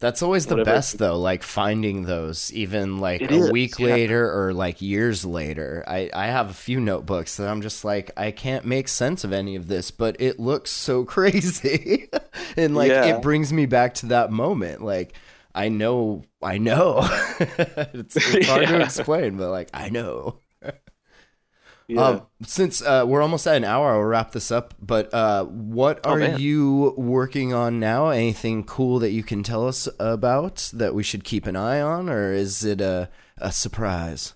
[0.00, 0.76] That's always the whatever.
[0.76, 3.86] best though, like finding those even like It a is, week yeah.
[3.86, 5.82] later or like years later.
[5.88, 9.32] I, I have a few notebooks that I'm just like, I can't make sense of
[9.32, 12.08] any of this, but it looks so crazy.
[12.56, 13.16] and like Yeah.
[13.16, 14.82] it brings me back to that moment.
[14.84, 15.14] Like
[15.54, 16.98] I know I know.
[17.40, 20.38] it's, it's hard to explain, but like I know.
[21.88, 22.02] Yeah.
[22.02, 24.74] Um, since uh, we're almost at an hour, I'll wrap this up.
[24.78, 26.38] But uh, what Oh, are man.
[26.38, 28.08] you working on now?
[28.10, 32.08] Anything cool that you can tell us about that we should keep an eye on,
[32.10, 33.08] or is it a
[33.38, 34.34] a surprise?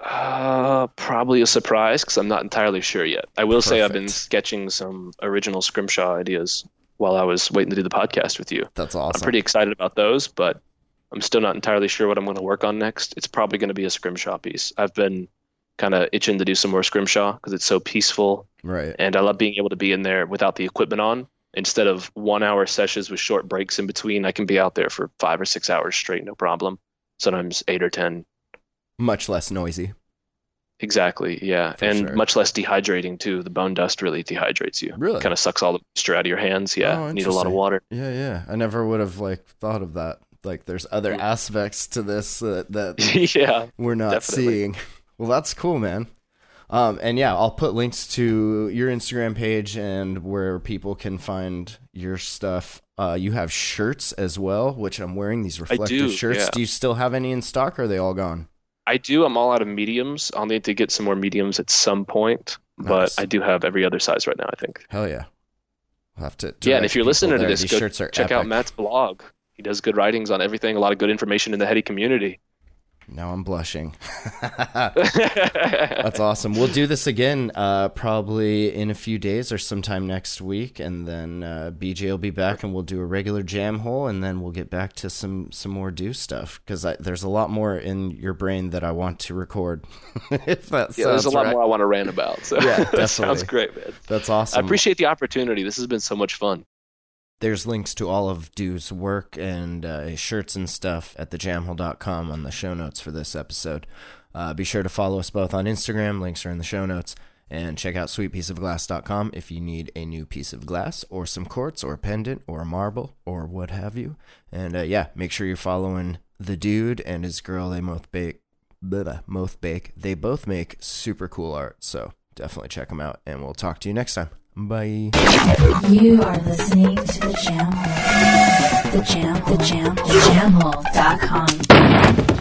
[0.00, 3.26] Uh, probably a surprise because I'm not entirely sure yet.
[3.36, 6.66] I will say I've been sketching some original Scrimshaw ideas
[6.96, 8.64] while I was waiting to do the podcast with you.
[8.74, 9.12] That's awesome.
[9.20, 10.62] I'm pretty excited about those, but
[11.12, 13.12] I'm still not entirely sure what I'm going to work on next.
[13.18, 14.72] It's probably going to be a Scrimshaw piece.
[14.78, 15.28] I've been
[15.80, 18.94] kind of itching to do some more Scrimshaw because it's so peaceful, right.
[18.98, 21.26] and I love being able to be in there without the equipment on.
[21.54, 24.90] Instead of one hour sessions with short breaks in between, I can be out there
[24.90, 26.78] for five or six hours straight, no problem.
[27.18, 28.24] Sometimes eight or 10.
[28.98, 29.94] Much less noisy.
[30.78, 31.74] Exactly, yeah.
[31.74, 32.14] For and sure.
[32.14, 33.42] much less dehydrating too.
[33.42, 34.94] The bone dust really dehydrates you.
[34.96, 35.20] Really?
[35.20, 36.76] Kind of sucks all the moisture out of your hands.
[36.76, 36.98] Yeah.
[36.98, 37.82] Oh, need a lot of water.
[37.90, 38.44] Yeah, yeah.
[38.48, 40.20] I never would have like thought of that.
[40.44, 43.66] Like, there's other aspects to this uh, that yeah.
[43.76, 44.44] we're not Definitely.
[44.44, 44.76] seeing.
[45.20, 46.06] Well, that's cool, man.
[46.70, 51.76] Um, and yeah, I'll put links to your Instagram page and where people can find
[51.92, 52.80] your stuff.
[52.96, 56.38] Uh, you have shirts as well, which I'm wearing these reflective do, shirts.
[56.38, 56.50] yeah.
[56.54, 57.78] Do you still have any in stock?
[57.78, 58.48] Or are they all gone?
[58.86, 59.26] I do.
[59.26, 60.32] I'm all out of mediums.
[60.34, 63.84] I'll need to get some more mediums at some point, but I do have every
[63.84, 64.48] other size right now.
[64.50, 64.86] I think.
[64.88, 65.24] Hell yeah.
[66.16, 66.54] We'll have to.
[66.62, 68.46] yeah, and if you're listening to this, go check out.
[68.46, 69.20] Matt's blog.
[69.52, 70.76] He does good writings on everything.
[70.76, 72.40] A lot of good information in the heady community.
[73.12, 73.94] Now I'm blushing.
[74.40, 76.54] That's awesome.
[76.54, 81.06] We'll Doux this again, uh, probably in a few days or sometime next week, and
[81.06, 84.40] then uh, BJ will be back, and we'll do a regular jam hole, and then
[84.40, 88.12] we'll get back to some some more do stuff because there's a lot more in
[88.12, 89.84] your brain that I want to record.
[90.30, 91.52] if that yeah, there's a lot right.
[91.52, 92.44] more I want to rant about.
[92.44, 93.92] So Yeah, that sounds great, man.
[94.06, 94.62] That's awesome.
[94.62, 95.62] I appreciate the opportunity.
[95.62, 96.64] This has been so much fun.
[97.40, 102.30] There's links to all of Doux's work and uh, his shirts and stuff at thejamhole.com
[102.30, 103.86] on the show notes for this episode.
[104.34, 106.20] Uh, be sure to follow us both on Instagram.
[106.20, 107.16] Links are in the show notes.
[107.52, 111.82] And check out sweetpieceofglass.com if you need a new piece of glass or some quartz
[111.82, 114.16] or a pendant or a marble or what have you.
[114.52, 117.70] And uh, yeah, make sure you're following the dude and his girl.
[117.70, 118.42] They both bake,
[118.80, 119.92] blah, both bake.
[119.96, 121.82] They both make super cool art.
[121.82, 123.20] So definitely check them out.
[123.26, 124.30] And we'll talk to you next time.
[124.68, 125.10] Bye.
[125.88, 128.92] You are listening to the Jam Hole.
[128.92, 132.39] The Jam, the Jam, the Jam Hole.com.